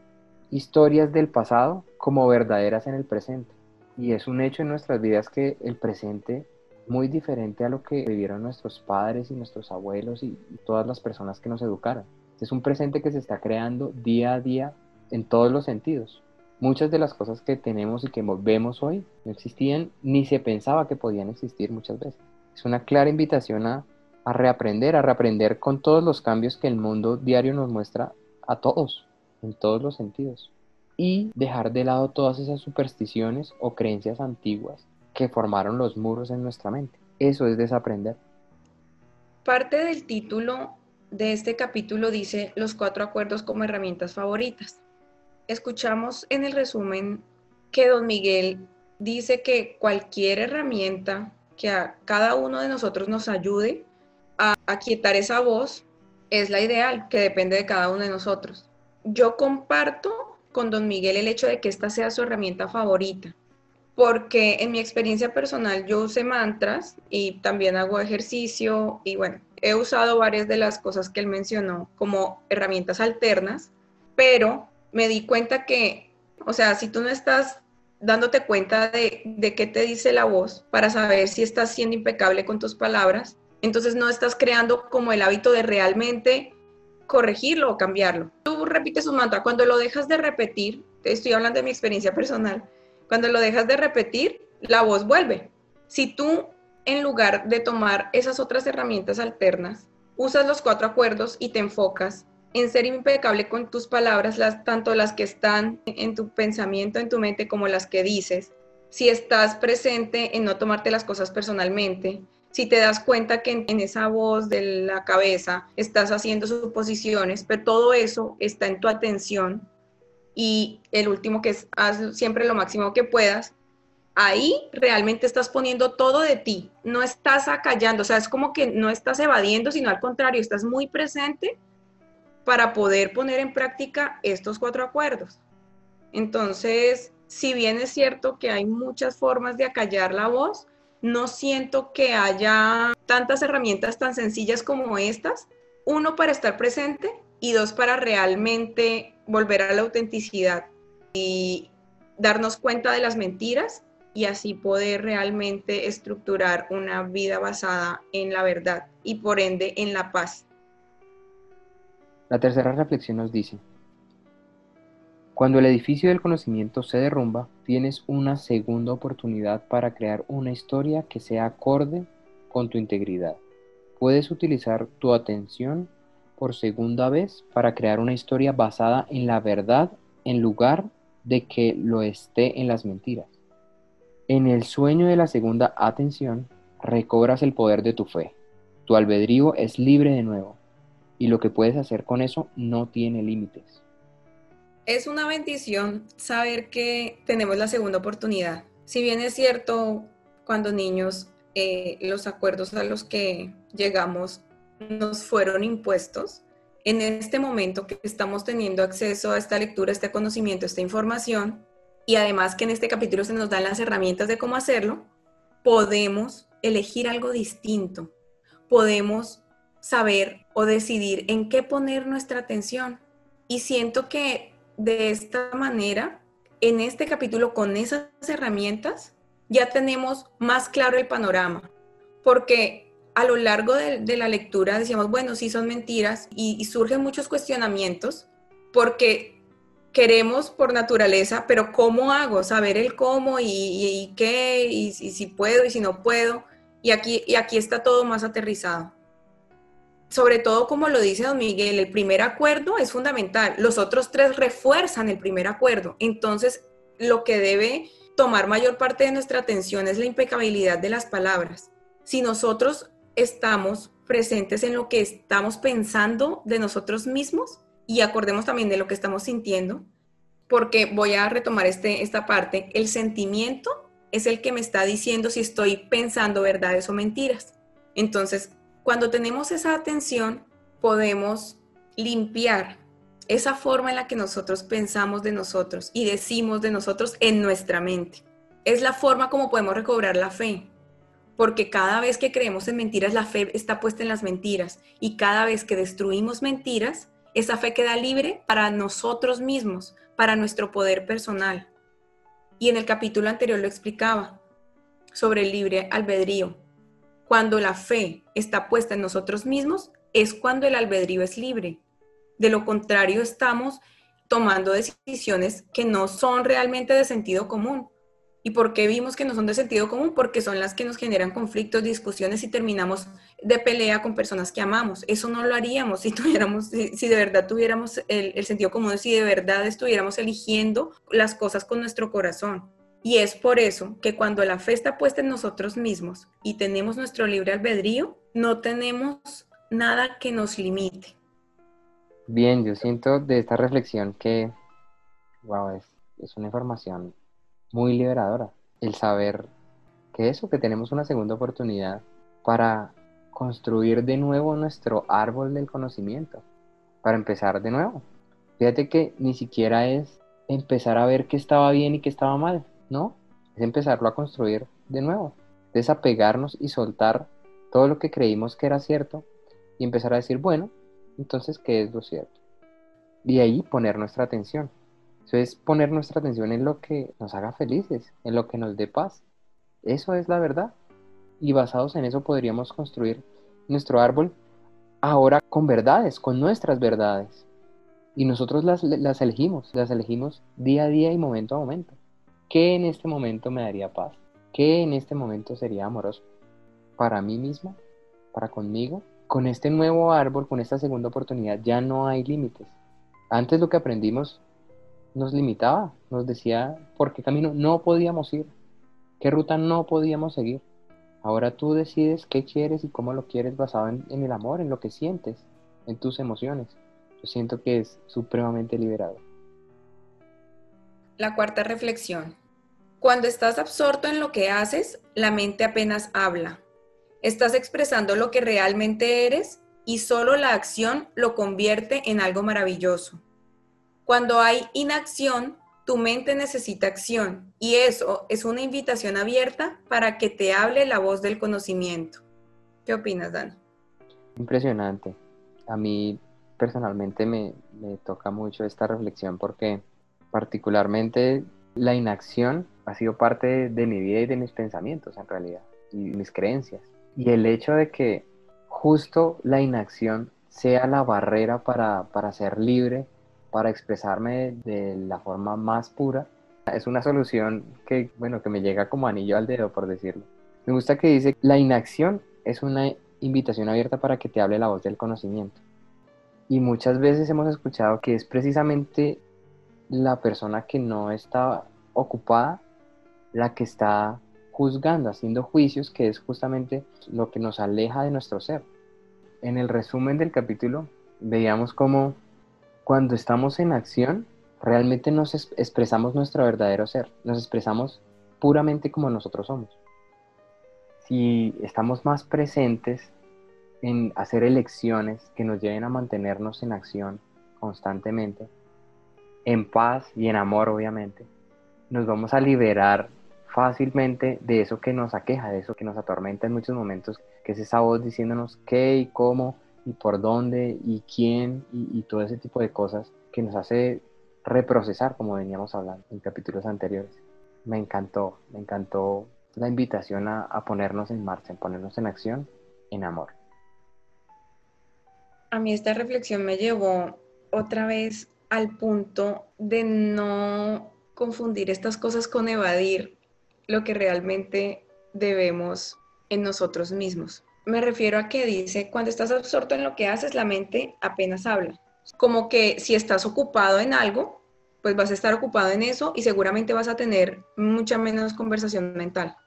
[0.51, 3.51] historias del pasado como verdaderas en el presente.
[3.97, 6.45] Y es un hecho en nuestras vidas que el presente
[6.87, 11.39] muy diferente a lo que vivieron nuestros padres y nuestros abuelos y, todas las personas
[11.39, 12.03] que nos educaron.
[12.39, 14.73] Es un presente que se está creando día a día
[15.11, 16.21] en todos los sentidos.
[16.59, 20.87] Muchas de las cosas que tenemos y que vemos hoy no existían ni se pensaba
[20.87, 22.30] que podían existir muchas veces.
[22.55, 23.85] Es una clara invitación a,
[24.25, 28.13] a reaprender, a reaprender con todos los cambios que el mundo diario nos muestra
[28.47, 29.05] a todos,
[29.41, 30.51] en todos los sentidos.
[30.97, 36.43] Y dejar de lado todas esas supersticiones o creencias antiguas que formaron los muros en
[36.43, 36.99] nuestra mente.
[37.19, 38.15] Eso es desaprender.
[39.43, 40.71] Parte del título
[41.09, 44.81] de este capítulo dice los cuatro acuerdos como herramientas favoritas
[45.51, 47.21] escuchamos en el resumen
[47.71, 48.67] que don Miguel
[48.99, 53.85] dice que cualquier herramienta que a cada uno de nosotros nos ayude
[54.39, 55.85] a aquietar esa voz
[56.31, 58.65] es la ideal, que depende de cada uno de nosotros.
[59.03, 63.35] Yo comparto con don Miguel el hecho de que esta sea su herramienta favorita,
[63.93, 69.75] porque en mi experiencia personal yo usé mantras y también hago ejercicio y bueno, he
[69.75, 73.69] usado varias de las cosas que él mencionó como herramientas alternas,
[74.15, 76.09] pero me di cuenta que
[76.43, 77.59] O sea, si tú no estás
[78.01, 82.45] dándote cuenta de, de qué te dice la voz para saber si estás siendo impecable
[82.45, 86.53] con tus palabras, entonces no estás creando como el hábito de realmente
[87.07, 88.31] corregirlo o cambiarlo.
[88.43, 92.63] Tú repites un mantra, cuando lo dejas de repetir, estoy hablando de mi experiencia personal,
[93.07, 95.51] cuando lo dejas de repetir, la voz vuelve.
[95.87, 96.47] Si tú,
[96.85, 102.25] en lugar de tomar esas otras herramientas alternas, usas los cuatro acuerdos y te enfocas
[102.53, 107.09] en ser impecable con tus palabras, las, tanto las que están en tu pensamiento, en
[107.09, 108.51] tu mente, como las que dices,
[108.89, 113.79] si estás presente en no tomarte las cosas personalmente, si te das cuenta que en,
[113.79, 119.61] esa voz de la cabeza estás haciendo suposiciones, pero todo eso está en tu atención
[120.35, 123.53] y el último que es haz siempre lo máximo que puedas,
[124.15, 128.67] ahí realmente estás poniendo todo de ti, no estás acallando, o sea, es como que
[128.67, 131.57] no estás evadiendo, sino al contrario, estás muy presente
[132.45, 135.39] para poder poner en práctica estos cuatro acuerdos.
[136.11, 140.67] Entonces, si bien es cierto que hay muchas formas de acallar la voz,
[141.01, 145.47] no siento que haya tantas herramientas tan sencillas como estas.
[145.85, 150.65] Uno, para estar presente y dos, para realmente volver a la autenticidad
[151.13, 151.69] y
[152.17, 158.43] darnos cuenta de las mentiras y así poder realmente estructurar una vida basada en la
[158.43, 160.45] verdad y por ende en la paz.
[162.31, 163.57] La tercera reflexión nos dice,
[165.33, 171.03] cuando el edificio del conocimiento se derrumba, tienes una segunda oportunidad para crear una historia
[171.09, 172.05] que sea acorde
[172.47, 173.35] con tu integridad.
[173.99, 175.89] Puedes utilizar tu atención
[176.37, 179.91] por segunda vez para crear una historia basada en la verdad
[180.23, 180.85] en lugar
[181.25, 183.27] de que lo esté en las mentiras.
[184.29, 186.47] En el sueño de la segunda atención,
[186.81, 188.33] recobras el poder de tu fe.
[188.85, 190.60] Tu albedrío es libre de nuevo
[191.21, 193.81] y lo que puedes hacer con eso no tiene límites
[194.85, 198.63] es una bendición saber que tenemos la segunda oportunidad.
[198.85, 200.05] Si bien es cierto,
[200.45, 204.41] cuando niños eh, los acuerdos a los que llegamos
[204.79, 206.41] nos fueron impuestos,
[206.83, 211.63] en este momento que estamos teniendo acceso a esta lectura, este conocimiento, esta información,
[212.07, 215.05] y además que en este capítulo se nos dan las herramientas de cómo hacerlo,
[215.63, 218.11] podemos elegir algo distinto,
[218.67, 219.43] podemos
[219.81, 222.99] saber o decidir en qué poner nuestra atención.
[223.47, 226.21] Y siento que de esta manera,
[226.61, 229.13] en este capítulo, con esas herramientas,
[229.49, 231.69] ya tenemos más claro el panorama,
[232.23, 237.27] porque a lo largo de, la lectura decíamos, bueno, sí son mentiras y, surgen muchos
[237.27, 238.27] cuestionamientos,
[238.71, 239.41] porque
[239.91, 242.43] queremos por naturaleza, pero ¿cómo hago?
[242.43, 246.45] Saber el cómo y, qué, y, y, si puedo y si no puedo.
[246.81, 248.93] Y aquí, y aquí está todo más aterrizado
[250.11, 253.55] sobre todo como lo dice don Miguel, el primer acuerdo es fundamental.
[253.57, 255.95] Los otros tres refuerzan el primer acuerdo.
[255.99, 256.65] Entonces,
[256.99, 261.71] lo que debe tomar mayor parte de nuestra atención es la impecabilidad de las palabras.
[262.03, 268.67] Si nosotros estamos presentes en lo que estamos pensando de nosotros mismos y acordemos también
[268.67, 269.85] de lo que estamos sintiendo,
[270.49, 275.29] porque voy a retomar este, esta parte, el sentimiento es el que me está diciendo
[275.29, 277.53] si estoy pensando verdades o mentiras.
[277.95, 278.51] Entonces,
[278.83, 280.43] cuando tenemos esa atención,
[280.79, 281.57] podemos
[281.95, 282.77] limpiar
[283.27, 287.79] esa forma en la que nosotros pensamos de nosotros y decimos de nosotros en nuestra
[287.79, 288.23] mente.
[288.65, 290.67] Es la forma como podemos recobrar la fe,
[291.37, 295.15] porque cada vez que creemos en mentiras, la fe está puesta en las mentiras y
[295.15, 301.05] cada vez que destruimos mentiras, esa fe queda libre para nosotros mismos, para nuestro poder
[301.05, 301.69] personal.
[302.59, 304.41] Y en el capítulo anterior lo explicaba
[305.13, 306.57] sobre el libre albedrío.
[307.31, 311.79] Cuando la fe está puesta en nosotros mismos, es cuando el albedrío es libre.
[312.37, 313.79] De lo contrario, estamos
[314.27, 317.87] tomando decisiones que no son realmente de sentido común.
[318.43, 320.13] ¿Y por qué vimos que no son de sentido común?
[320.13, 323.07] Porque son las que nos generan conflictos, discusiones y terminamos
[323.41, 325.05] de pelea con personas que amamos.
[325.07, 329.15] Eso no lo haríamos si tuviéramos, si, de verdad tuviéramos el, el sentido común, si
[329.15, 332.69] de verdad estuviéramos eligiendo las cosas con nuestro corazón.
[333.03, 336.97] Y es por eso que cuando la fe está puesta en nosotros mismos y tenemos
[336.97, 341.15] nuestro libre albedrío, no tenemos nada que nos limite.
[342.27, 344.51] Bien, yo siento de esta reflexión que,
[345.43, 345.85] wow, es,
[346.19, 347.15] es una información
[347.71, 348.51] muy liberadora.
[348.81, 349.45] El saber
[350.13, 352.01] que eso, que tenemos una segunda oportunidad
[352.43, 352.93] para
[353.31, 356.43] construir de nuevo nuestro árbol del conocimiento,
[357.01, 358.03] para empezar de nuevo.
[358.59, 362.63] Fíjate que ni siquiera es empezar a ver qué estaba bien y qué estaba mal,
[362.91, 363.15] ¿no?
[363.55, 365.33] Es empezarlo a construir de nuevo,
[365.73, 367.27] desapegarnos y soltar
[367.71, 369.23] todo lo que creímos que era cierto
[369.79, 370.69] y empezar a decir, bueno,
[371.17, 372.39] entonces, ¿qué es lo cierto?
[373.23, 374.69] Y ahí poner nuestra atención.
[375.25, 378.75] Eso es poner nuestra atención en lo que nos haga felices, en lo que nos
[378.75, 379.23] dé paz.
[379.83, 380.73] Eso es la verdad.
[381.39, 383.23] Y basados en eso podríamos construir
[383.67, 384.33] nuestro árbol
[384.99, 387.45] ahora con verdades, con nuestras verdades.
[388.15, 391.93] Y nosotros las, las elegimos, las elegimos día a día y momento a momento.
[392.51, 394.11] ¿Qué en este momento me daría paz?
[394.51, 396.21] ¿Qué en este momento sería amoroso?
[396.97, 397.77] Para mí mismo,
[398.33, 399.03] para conmigo.
[399.25, 402.67] Con este nuevo árbol, con esta segunda oportunidad, ya no hay límites.
[403.29, 404.41] Antes lo que aprendimos
[405.13, 408.45] nos limitaba, nos decía por qué camino no podíamos ir,
[409.21, 410.59] qué ruta no podíamos seguir.
[411.23, 414.69] Ahora tú decides qué quieres y cómo lo quieres basado en, en el amor, en
[414.69, 415.37] lo que sientes,
[415.87, 416.67] en tus emociones.
[417.21, 419.15] Yo siento que es supremamente liberado.
[421.17, 422.40] La cuarta reflexión.
[423.01, 426.59] Cuando estás absorto en lo que haces, la mente apenas habla.
[427.23, 433.19] Estás expresando lo que realmente eres y solo la acción lo convierte en algo maravilloso.
[434.05, 440.29] Cuando hay inacción, tu mente necesita acción y eso es una invitación abierta para que
[440.29, 442.19] te hable la voz del conocimiento.
[442.85, 443.57] ¿Qué opinas, Dan?
[444.37, 445.15] Impresionante.
[445.67, 446.19] A mí
[446.55, 449.81] personalmente me, me toca mucho esta reflexión porque
[450.29, 451.43] particularmente
[451.75, 455.97] la inacción ha sido parte de, mi vida y de mis pensamientos en realidad, y
[455.97, 456.81] mis creencias.
[457.15, 458.25] Y el hecho de que
[458.67, 463.05] justo la inacción sea la barrera para, para ser libre,
[463.51, 466.27] para expresarme de la forma más pura,
[466.65, 470.23] es una solución que, bueno, que me llega como anillo al dedo, por decirlo.
[470.65, 474.67] Me gusta que dice, la inacción es una invitación abierta para que te hable la
[474.67, 475.59] voz del conocimiento.
[476.49, 479.19] Y muchas veces hemos escuchado que es precisamente
[479.91, 482.61] la persona que no está ocupada
[483.33, 484.19] la que está
[484.51, 488.63] juzgando, haciendo juicios, que es justamente lo que nos aleja de nuestro ser.
[489.41, 490.87] En el resumen del capítulo
[491.19, 492.15] veíamos cómo
[492.83, 494.25] cuando estamos en acción,
[494.61, 498.01] realmente nos expresamos nuestro verdadero ser, nos expresamos
[498.39, 499.77] puramente como nosotros somos.
[501.07, 503.11] Si estamos más presentes
[503.81, 507.19] en hacer elecciones que nos lleven a mantenernos en acción
[507.59, 508.47] constantemente,
[509.45, 511.25] en paz y en amor obviamente,
[511.89, 513.09] nos vamos a liberar
[513.53, 517.51] fácilmente de eso que nos aqueja, de eso que nos atormenta en muchos momentos, que
[517.51, 522.37] es esa voz diciéndonos qué y cómo y por dónde y quién y, todo ese
[522.37, 524.01] tipo de cosas que nos hace
[524.43, 527.11] reprocesar como veníamos hablando en capítulos anteriores.
[527.65, 532.47] Me encantó, me encantó la invitación a, a ponernos en marcha, en ponernos en acción,
[532.89, 533.29] en amor.
[535.49, 537.19] A mí esta reflexión me llevó
[537.51, 543.17] otra vez al punto de no confundir estas cosas con evadir
[543.67, 545.97] lo que realmente debemos
[546.29, 547.45] en nosotros mismos.
[547.65, 551.45] Me refiero a que dice, cuando estás absorto en lo que haces, la mente apenas
[551.45, 551.79] habla.
[552.17, 554.41] Como que si estás ocupado en algo,
[554.81, 558.93] pues vas a estar ocupado en eso y seguramente vas a tener mucha menos conversación
[558.93, 559.37] mental.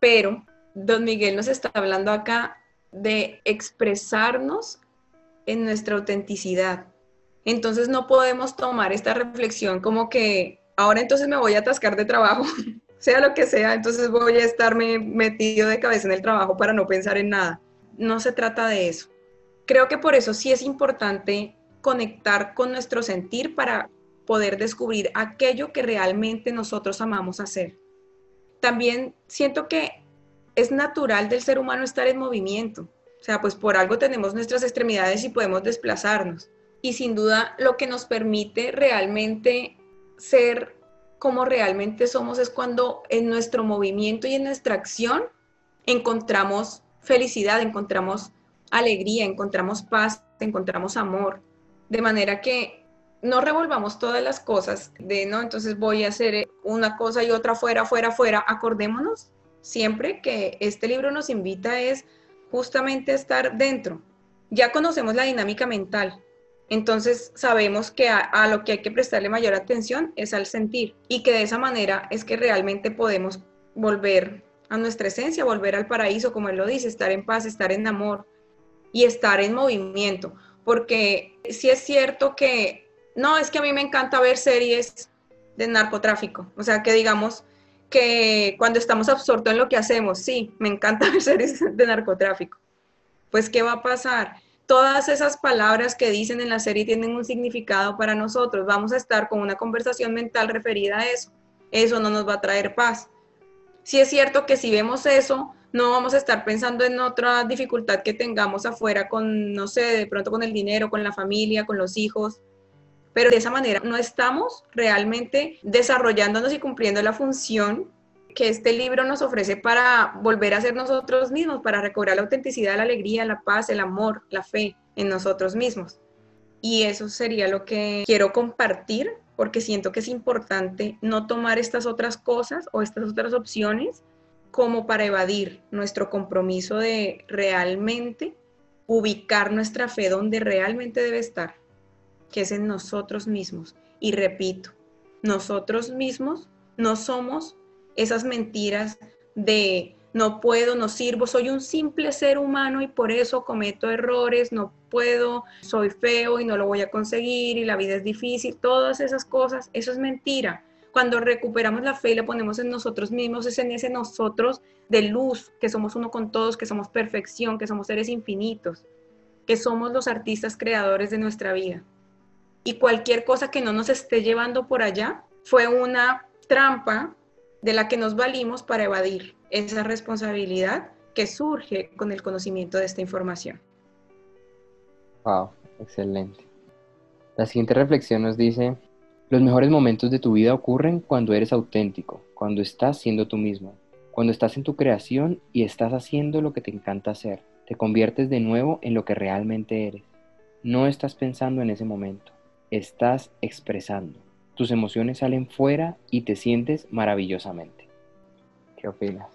[0.00, 0.44] Pero
[0.74, 2.56] don Miguel nos está hablando acá
[2.90, 4.80] de expresarnos
[5.46, 6.86] en nuestra autenticidad.
[7.50, 12.04] Entonces no podemos tomar esta reflexión como que ahora entonces me voy a atascar de
[12.04, 12.44] trabajo,
[12.98, 16.74] sea lo que sea, entonces voy a estarme metido de cabeza en el trabajo para
[16.74, 17.62] no pensar en nada.
[17.96, 19.08] No se trata de eso.
[19.64, 23.88] Creo que por eso sí es importante conectar con nuestro sentir para
[24.26, 27.78] poder descubrir aquello que realmente nosotros amamos hacer.
[28.60, 30.04] También siento que
[30.54, 32.82] es natural del ser humano estar en movimiento.
[33.18, 36.50] O sea, pues por algo tenemos nuestras extremidades y podemos desplazarnos.
[36.82, 39.76] Y sin duda lo que nos permite realmente
[40.16, 40.76] ser
[41.18, 45.24] como realmente somos es cuando en nuestro movimiento y en nuestra acción
[45.86, 48.32] encontramos felicidad, encontramos
[48.70, 51.40] alegría, encontramos paz, encontramos amor.
[51.88, 52.84] De manera que
[53.22, 57.54] no revolvamos todas las cosas de, no, entonces voy a hacer una cosa y otra
[57.54, 58.44] fuera, fuera, fuera.
[58.46, 59.30] Acordémonos
[59.60, 62.04] siempre que este libro nos invita es
[62.50, 64.02] justamente estar dentro.
[64.50, 66.22] Ya conocemos la dinámica mental,
[66.70, 71.22] entonces sabemos que a, lo que hay que prestarle mayor atención es al sentir y
[71.22, 73.40] que de esa manera es que realmente podemos
[73.74, 77.72] volver a nuestra esencia, volver al paraíso, como él lo dice, estar en paz, estar
[77.72, 78.26] en amor
[78.92, 80.34] y estar en movimiento.
[80.64, 85.10] Porque sí es cierto que, no, es que a mí me encanta ver series
[85.56, 87.44] de narcotráfico, o sea, que digamos
[87.88, 92.58] que cuando estamos absortos en lo que hacemos, sí, me encanta ver series de narcotráfico.
[93.30, 94.36] Pues, ¿qué va a pasar?
[94.68, 98.66] Todas esas palabras que dicen en la serie tienen un significado para nosotros.
[98.66, 101.32] Vamos a estar con una conversación mental referida a eso.
[101.70, 103.08] Eso no nos va a traer paz.
[103.82, 108.02] Si es cierto que si vemos eso, no vamos a estar pensando en otra dificultad
[108.02, 111.78] que tengamos afuera con, no sé, de pronto con el dinero, con la familia, con
[111.78, 112.42] los hijos.
[113.14, 117.90] pero de esa manera no estamos realmente desarrollándonos y cumpliendo la función
[118.38, 122.76] que este libro nos ofrece para volver a ser nosotros mismos, para recobrar la autenticidad,
[122.76, 125.98] la alegría, la paz, el amor, la fe en nosotros mismos.
[126.60, 131.84] Y eso sería lo que quiero compartir, porque siento que es importante no tomar estas
[131.84, 134.04] otras cosas o estas otras opciones
[134.52, 138.36] como para evadir nuestro compromiso de realmente
[138.86, 141.56] ubicar nuestra fe donde realmente debe estar,
[142.30, 143.74] que es en nosotros mismos.
[143.98, 144.70] Y repito,
[145.24, 147.56] nosotros mismos no somos
[147.98, 148.98] esas mentiras
[149.34, 154.52] de no puedo, no sirvo, soy un simple ser humano y por eso cometo errores,
[154.52, 158.56] no puedo, soy feo y no lo voy a conseguir y la vida es difícil,
[158.56, 160.64] todas esas cosas, eso es mentira.
[160.92, 165.02] Cuando recuperamos la fe y la ponemos en nosotros mismos, es en ese nosotros de
[165.02, 168.86] luz, que somos uno con todos, que somos perfección, que somos seres infinitos,
[169.46, 171.82] que somos los artistas creadores de nuestra vida.
[172.64, 177.14] Y cualquier cosa que no nos esté llevando por allá fue una trampa
[177.62, 182.84] de la que nos valimos para evadir esa responsabilidad que surge con el conocimiento de
[182.84, 183.60] esta información.
[185.24, 185.50] Wow,
[185.80, 186.44] excelente.
[187.36, 188.76] La siguiente reflexión nos dice,
[189.30, 193.74] los mejores momentos de tu vida ocurren cuando eres auténtico, cuando estás siendo tú mismo,
[194.12, 197.42] cuando estás en tu creación y estás haciendo lo que te encanta hacer.
[197.66, 200.02] Te conviertes de nuevo en lo que realmente eres.
[200.62, 202.32] No estás pensando en ese momento,
[202.70, 204.18] estás expresando
[204.58, 207.88] tus emociones salen fuera y te sientes maravillosamente.
[208.76, 209.28] ¿Qué opinas?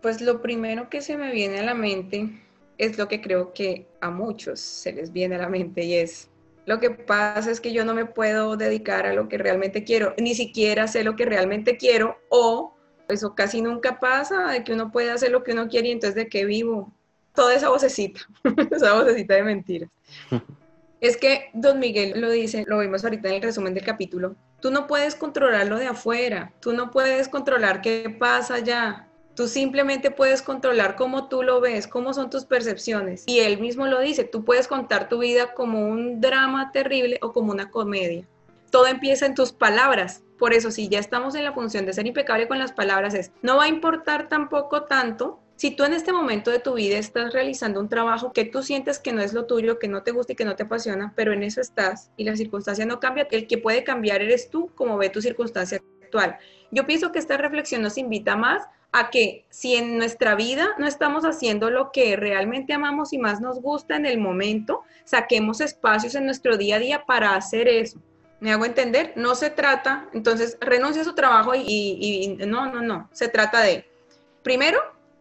[0.00, 2.30] Pues lo primero que se me viene a la mente
[2.78, 6.30] es lo que creo que a muchos se les viene a la mente y es,
[6.64, 10.14] lo que pasa es que yo no me puedo dedicar a lo que realmente quiero,
[10.16, 12.74] ni siquiera sé lo que realmente quiero o
[13.08, 16.14] eso casi nunca pasa, de que uno puede hacer lo que uno quiere y entonces
[16.14, 16.90] de qué vivo.
[17.34, 18.22] Toda esa vocecita,
[18.70, 19.90] esa vocecita de mentiras.
[21.02, 24.70] es que Don Miguel lo dice, lo vimos ahorita en el resumen del capítulo, Tú
[24.70, 29.10] no puedes controlar lo de afuera, tú no puedes controlar qué pasa allá.
[29.36, 33.24] Tú simplemente puedes controlar cómo tú lo ves, cómo son tus percepciones.
[33.26, 37.34] Y él mismo lo dice, tú puedes contar tu vida como un drama terrible o
[37.34, 38.26] como una comedia.
[38.70, 40.22] Todo empieza en tus palabras.
[40.38, 43.32] Por eso, si ya estamos en la función de ser impecable con las palabras, es,
[43.42, 47.32] no va a importar tampoco tanto si tú en este momento de tu vida estás
[47.32, 50.32] realizando un trabajo que tú sientes que no es lo tuyo, que no te gusta
[50.32, 53.46] y que no te apasiona, pero en eso estás y la circunstancia no cambia, el
[53.46, 56.38] que puede cambiar eres tú como ve tu circunstancia actual.
[56.70, 60.86] Yo pienso que esta reflexión nos invita más a que si en nuestra vida no
[60.86, 66.14] estamos haciendo lo que realmente amamos y más nos gusta en el momento, saquemos espacios
[66.14, 68.00] en nuestro día a día para hacer eso.
[68.40, 69.12] ¿Me hago entender?
[69.16, 73.08] No se trata, entonces renuncia a su trabajo y, y no, no, no.
[73.12, 73.84] Se trata de,
[74.42, 74.78] primero,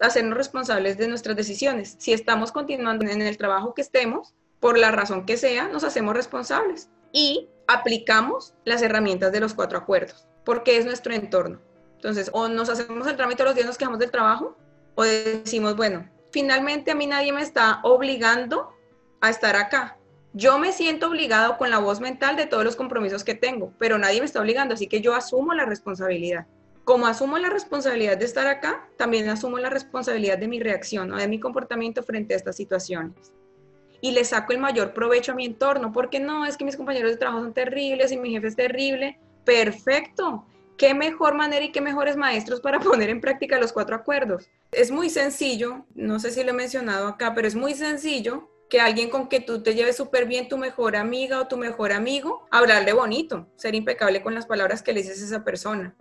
[0.07, 1.95] hacernos responsables de nuestras decisiones.
[1.97, 6.15] Si estamos continuando en el trabajo que estemos, por la razón que sea, nos hacemos
[6.15, 11.59] responsables y aplicamos las herramientas de los cuatro acuerdos, porque es nuestro entorno.
[11.95, 14.57] Entonces, o nos hacemos el trámite los días, nos quejamos del trabajo,
[14.95, 18.73] o decimos, bueno, finalmente a mí nadie me está obligando
[19.21, 19.97] a estar acá.
[20.33, 23.97] Yo me siento obligado con la voz mental de todos los compromisos que tengo, pero
[23.97, 26.47] nadie me está obligando, así que yo asumo la responsabilidad
[26.83, 31.27] como asumo la responsabilidad de estar acá, también asumo la responsabilidad de mi reacción de
[31.27, 33.31] mi comportamiento frente a estas situaciones.
[34.01, 37.11] Y le saco el mayor provecho a mi entorno, porque no, es que mis compañeros
[37.11, 39.17] de trabajo son terribles y mi jefe es terrible.
[39.45, 40.45] Perfecto.
[40.75, 44.49] ¿Qué mejor manera y qué mejores maestros para poner en práctica los cuatro acuerdos?
[44.73, 48.81] Es muy sencillo, no sé si lo he mencionado acá, pero es muy sencillo que
[48.81, 52.45] alguien con que tú te lleves súper bien, tu mejor amiga o tu mejor amigo,
[52.51, 55.95] hablarle bonito, ser impecable con las palabras que le dices a esa persona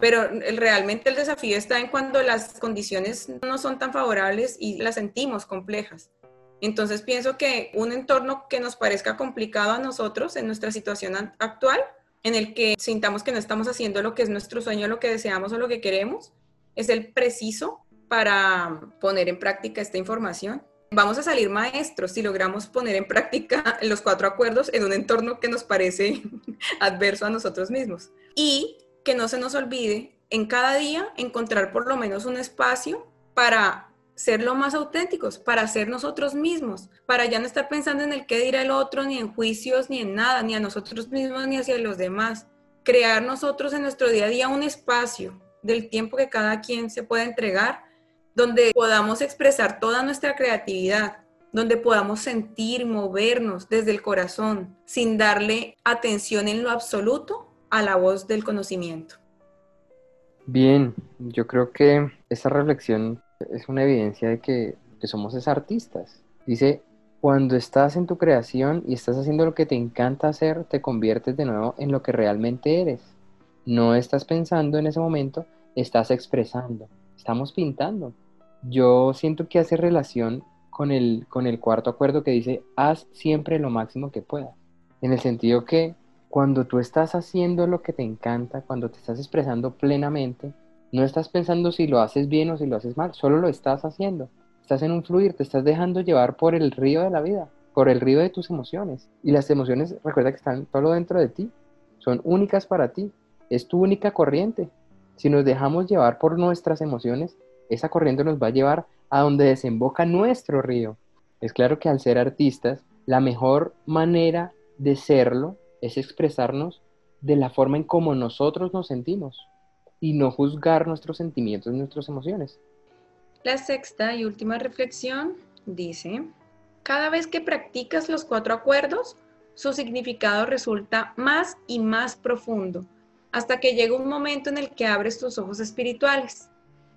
[0.00, 4.94] pero realmente el desafío está en cuando las condiciones no son tan favorables y las
[4.94, 6.10] sentimos complejas.
[6.62, 11.80] Entonces pienso que un entorno que nos parezca complicado a nosotros en nuestra situación actual,
[12.22, 15.08] en el que sintamos que no estamos haciendo lo que es nuestro sueño, lo que
[15.08, 16.32] deseamos o lo que queremos,
[16.76, 20.62] es el preciso para poner en práctica esta información.
[20.90, 25.38] Vamos a salir maestros si logramos poner en práctica los cuatro acuerdos en un entorno
[25.40, 26.22] que nos parece
[26.80, 28.10] adverso a nosotros mismos.
[28.34, 33.06] Y que no se nos olvide en cada día encontrar por lo menos un espacio
[33.34, 38.12] para ser lo más auténticos, para ser nosotros mismos, para ya no estar pensando en
[38.12, 41.46] el qué dirá el otro, ni en juicios, ni en nada, ni a nosotros mismos,
[41.48, 42.46] ni hacia los demás.
[42.84, 47.02] Crear nosotros en nuestro día a día un espacio del tiempo que cada quien se
[47.02, 47.84] pueda entregar,
[48.34, 51.18] donde podamos expresar toda nuestra creatividad,
[51.52, 57.96] donde podamos sentir, movernos desde el corazón, sin darle atención en lo absoluto a la
[57.96, 59.16] voz del conocimiento.
[60.46, 66.20] Bien, yo creo que esa reflexión es una evidencia de que, somos artistas.
[66.44, 66.82] Dice,
[67.20, 71.36] Cuando estás en tu creación y estás haciendo lo que te encanta hacer, te conviertes
[71.36, 73.02] de nuevo en lo que realmente eres.
[73.64, 76.88] No estás pensando en ese momento, estás expresando.
[77.16, 78.12] Estamos pintando.
[78.62, 83.58] Yo siento que hace relación con el, con el cuarto acuerdo que dice, haz siempre
[83.58, 84.54] lo máximo que puedas.
[85.02, 85.94] En el sentido que
[86.30, 90.52] cuando tú estás haciendo lo que te encanta, cuando te estás expresando plenamente,
[90.92, 93.84] no estás pensando si lo haces bien o si lo haces mal, solo lo estás
[93.84, 94.28] haciendo.
[94.62, 97.88] Estás en un fluir, te estás dejando llevar por el río de la vida, por
[97.88, 99.08] el río de tus emociones.
[99.24, 101.50] Y las emociones, recuerda que están solo dentro de ti,
[101.98, 103.10] son únicas para ti,
[103.50, 104.70] es tu única corriente.
[105.16, 107.36] Si nos dejamos llevar por nuestras emociones,
[107.68, 110.96] esa corriente nos va a llevar a donde desemboca nuestro río.
[111.40, 116.82] Es claro que al ser artistas, la mejor manera de serlo es expresarnos
[117.20, 119.46] de la forma en como nosotros nos sentimos
[120.00, 122.58] y no juzgar nuestros sentimientos y nuestras emociones.
[123.42, 125.34] La sexta y última reflexión
[125.66, 126.24] dice,
[126.82, 129.16] cada vez que practicas los cuatro acuerdos,
[129.54, 132.84] su significado resulta más y más profundo,
[133.32, 136.50] hasta que llega un momento en el que abres tus ojos espirituales.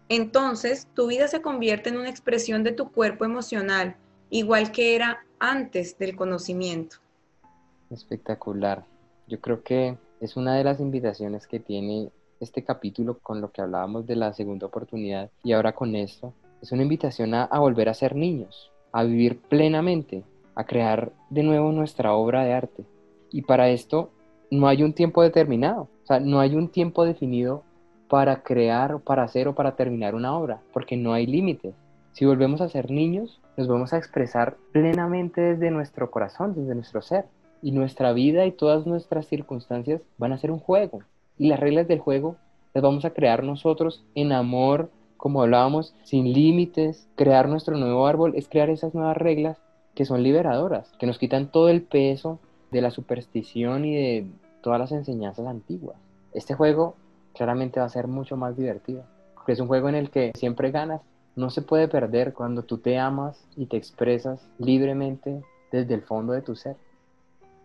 [0.09, 3.95] Entonces, tu vida se convierte en una expresión de tu cuerpo emocional,
[4.29, 7.02] igual que era antes del conocimiento.
[7.93, 8.85] Espectacular.
[9.27, 13.61] Yo creo que es una de las invitaciones que tiene este capítulo con lo que
[13.61, 16.33] hablábamos de la segunda oportunidad y ahora con esto.
[16.61, 20.23] Es una invitación a, volver a ser niños, a vivir plenamente,
[20.55, 22.85] a crear de nuevo nuestra obra de arte.
[23.31, 24.11] Y para esto
[24.49, 27.63] no hay un tiempo determinado, o sea, no hay un tiempo definido
[28.07, 31.73] para crear, para hacer o para terminar una obra, porque no hay límites.
[32.11, 37.01] Si volvemos a ser niños, nos vamos a expresar plenamente desde nuestro corazón, desde nuestro
[37.01, 37.25] ser.
[37.63, 40.99] Y nuestra vida y todas nuestras circunstancias van a ser un juego.
[41.39, 42.35] Y las reglas del juego
[42.73, 47.07] las vamos a crear nosotros en amor, como hablábamos, sin límites.
[47.15, 49.57] Crear nuestro nuevo árbol es crear esas nuevas reglas
[49.95, 52.39] que son liberadoras, que nos quitan todo el peso
[52.71, 54.27] de la superstición y de
[54.61, 55.97] todas las enseñanzas antiguas.
[56.33, 56.95] Este juego
[57.33, 59.03] claramente va a ser mucho más divertido.
[59.35, 61.01] Porque es un juego en el que siempre ganas.
[61.35, 65.41] No se puede perder cuando tú te amas y te expresas libremente
[65.71, 66.77] desde el fondo de tu ser.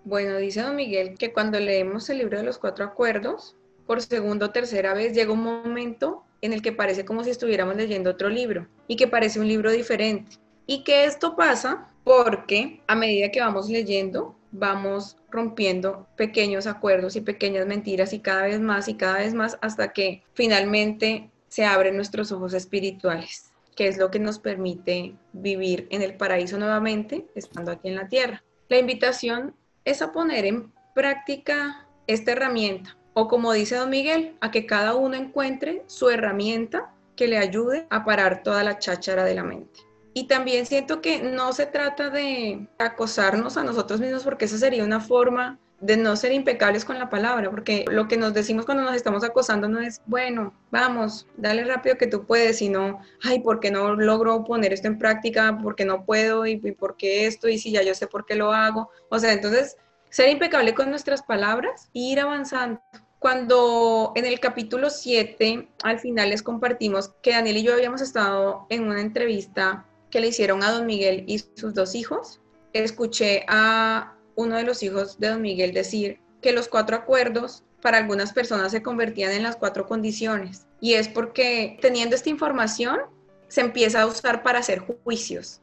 [0.05, 4.46] Bueno, dice don Miguel que cuando leemos el libro de los cuatro acuerdos, por segunda
[4.46, 8.28] o tercera vez llega un momento en el que parece como si estuviéramos leyendo otro
[8.28, 10.36] libro y que parece un libro diferente.
[10.66, 17.20] Y que esto pasa porque a medida que vamos leyendo, vamos rompiendo pequeños acuerdos y
[17.20, 21.96] pequeñas mentiras y cada vez más y cada vez más hasta que finalmente se abren
[21.96, 27.72] nuestros ojos espirituales, que es lo que nos permite vivir en el paraíso nuevamente, estando
[27.72, 28.44] aquí en la tierra.
[28.68, 29.55] La invitación
[29.89, 34.95] es a poner en práctica esta herramienta, o como dice don Miguel, a que cada
[34.95, 39.80] uno encuentre su herramienta que le ayude a parar toda la cháchara de la mente.
[40.12, 44.84] Y también siento que no se trata de acosarnos a nosotros mismos porque esa sería
[44.84, 48.83] una forma de no ser impecables con la palabra, porque lo que nos decimos cuando
[48.83, 53.61] nos estamos acosando no es, bueno, vamos, dale rápido que tú puedes, sino, ay, ¿por
[53.61, 55.57] qué no logro poner esto en práctica?
[55.62, 56.47] ¿Por qué no puedo?
[56.47, 57.49] ¿Y, y por qué esto?
[57.49, 58.91] Y si ya yo sé por qué lo hago.
[59.09, 59.76] O sea, entonces,
[60.11, 62.81] ser impecable con nuestras palabras e ir avanzando.
[63.20, 68.66] Cuando en el capítulo 7, al final les compartimos que Daniel y yo habíamos estado
[68.68, 72.41] en una entrevista que le hicieron a don Miguel y sus dos hijos,
[72.72, 77.99] escuché a uno de los hijos de don Miguel decir que los cuatro acuerdos para
[77.99, 80.64] algunas personas se convertían en las cuatro condiciones.
[80.80, 83.01] Y es porque teniendo esta información
[83.49, 85.61] se empieza a usar para hacer juicios.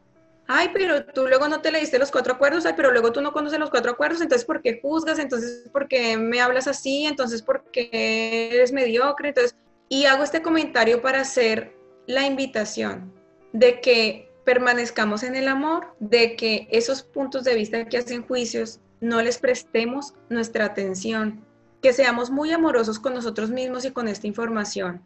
[0.48, 3.32] Ay, pero tú luego no te leíste los cuatro acuerdos, ay, pero luego tú no
[3.32, 5.20] conoces los cuatro acuerdos, entonces ¿por qué juzgas?
[5.20, 7.06] Entonces ¿por qué me hablas así?
[7.06, 9.30] Entonces ¿por qué eres mediocre?
[9.30, 9.56] Entonces,
[9.88, 11.74] y hago este comentario para hacer
[12.08, 13.14] la invitación
[13.54, 18.80] de que permanezcamos en el amor, de que esos puntos de vista que hacen juicios
[19.02, 21.44] no les prestemos nuestra atención,
[21.82, 25.04] que seamos muy amorosos con nosotros mismos y con esta información,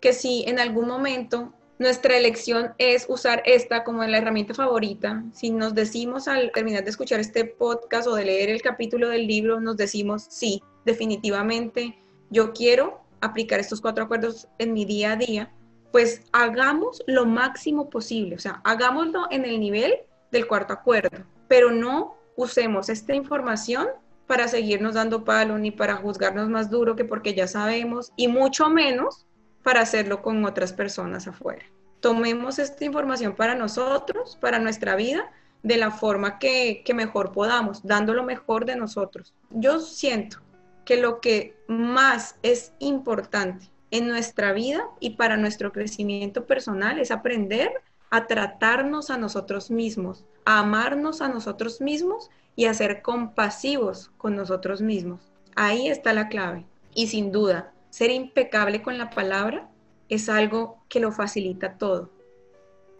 [0.00, 5.50] que si en algún momento nuestra elección es usar esta como la herramienta favorita, si
[5.50, 9.60] nos decimos al terminar de escuchar este podcast o de leer el capítulo del libro,
[9.60, 15.52] nos decimos, sí, definitivamente yo quiero aplicar estos cuatro acuerdos en mi día a día,
[15.92, 19.94] pues hagamos lo máximo posible, o sea, hagámoslo en el nivel
[20.30, 23.88] del cuarto acuerdo, pero no usemos esta información
[24.26, 28.70] para seguirnos dando palo ni para juzgarnos más duro que porque ya sabemos y mucho
[28.70, 29.26] menos
[29.64, 31.64] para hacerlo con otras personas afuera.
[31.98, 35.30] Tomemos esta información para nosotros, para nuestra vida,
[35.62, 39.34] de la forma que, que mejor podamos, dando lo mejor de nosotros.
[39.50, 40.38] Yo siento
[40.84, 47.10] que lo que más es importante en nuestra vida y para nuestro crecimiento personal es
[47.10, 47.72] aprender
[48.10, 54.36] a tratarnos a nosotros mismos, a amarnos a nosotros mismos y a ser compasivos con
[54.36, 55.20] nosotros mismos.
[55.56, 56.66] Ahí está la clave.
[56.94, 59.68] Y sin duda, ser impecable con la palabra
[60.08, 62.10] es algo que lo facilita todo.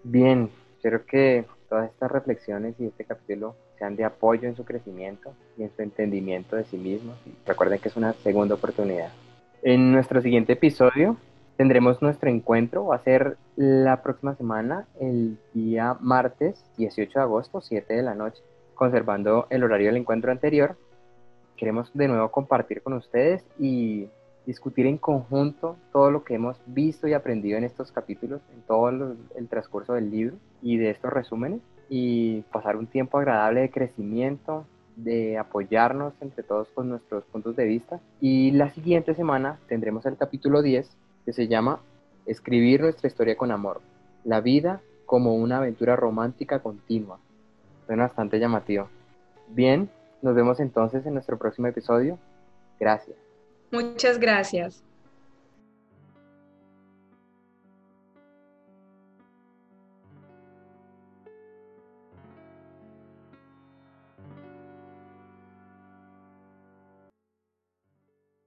[0.05, 5.35] Bien, espero que todas estas reflexiones y este capítulo sean de apoyo en su crecimiento
[5.57, 7.17] y en su entendimiento de sí mismos.
[7.47, 9.11] recuerden que es una segunda oportunidad.
[9.63, 11.19] En nuestro siguiente episodio
[11.59, 17.61] tendremos nuestro encuentro, va a ser la próxima semana, el día martes 18 de agosto,
[17.61, 18.43] 7 de la noche,
[18.75, 20.79] conservando el horario del encuentro anterior.
[21.59, 24.09] Queremos de nuevo compartir con ustedes y
[24.47, 28.89] discutir en conjunto todo lo que hemos visto y aprendido en estos capítulos, en todo
[28.89, 34.65] el transcurso del libro y de estos resúmenes, y pasar un tiempo agradable de crecimiento,
[35.05, 38.01] de apoyarnos entre todos con nuestros puntos de vista.
[38.21, 40.89] Y la siguiente semana tendremos el capítulo 10
[41.25, 41.81] que se llama
[42.27, 43.81] Escribir nuestra historia con amor,
[44.25, 47.19] la vida como una aventura romántica continua.
[47.87, 48.89] Suena bastante llamativo.
[49.49, 49.91] Bien,
[50.23, 52.19] nos vemos entonces en nuestro próximo episodio.
[52.79, 53.17] Gracias.
[53.73, 54.85] Muchas gracias.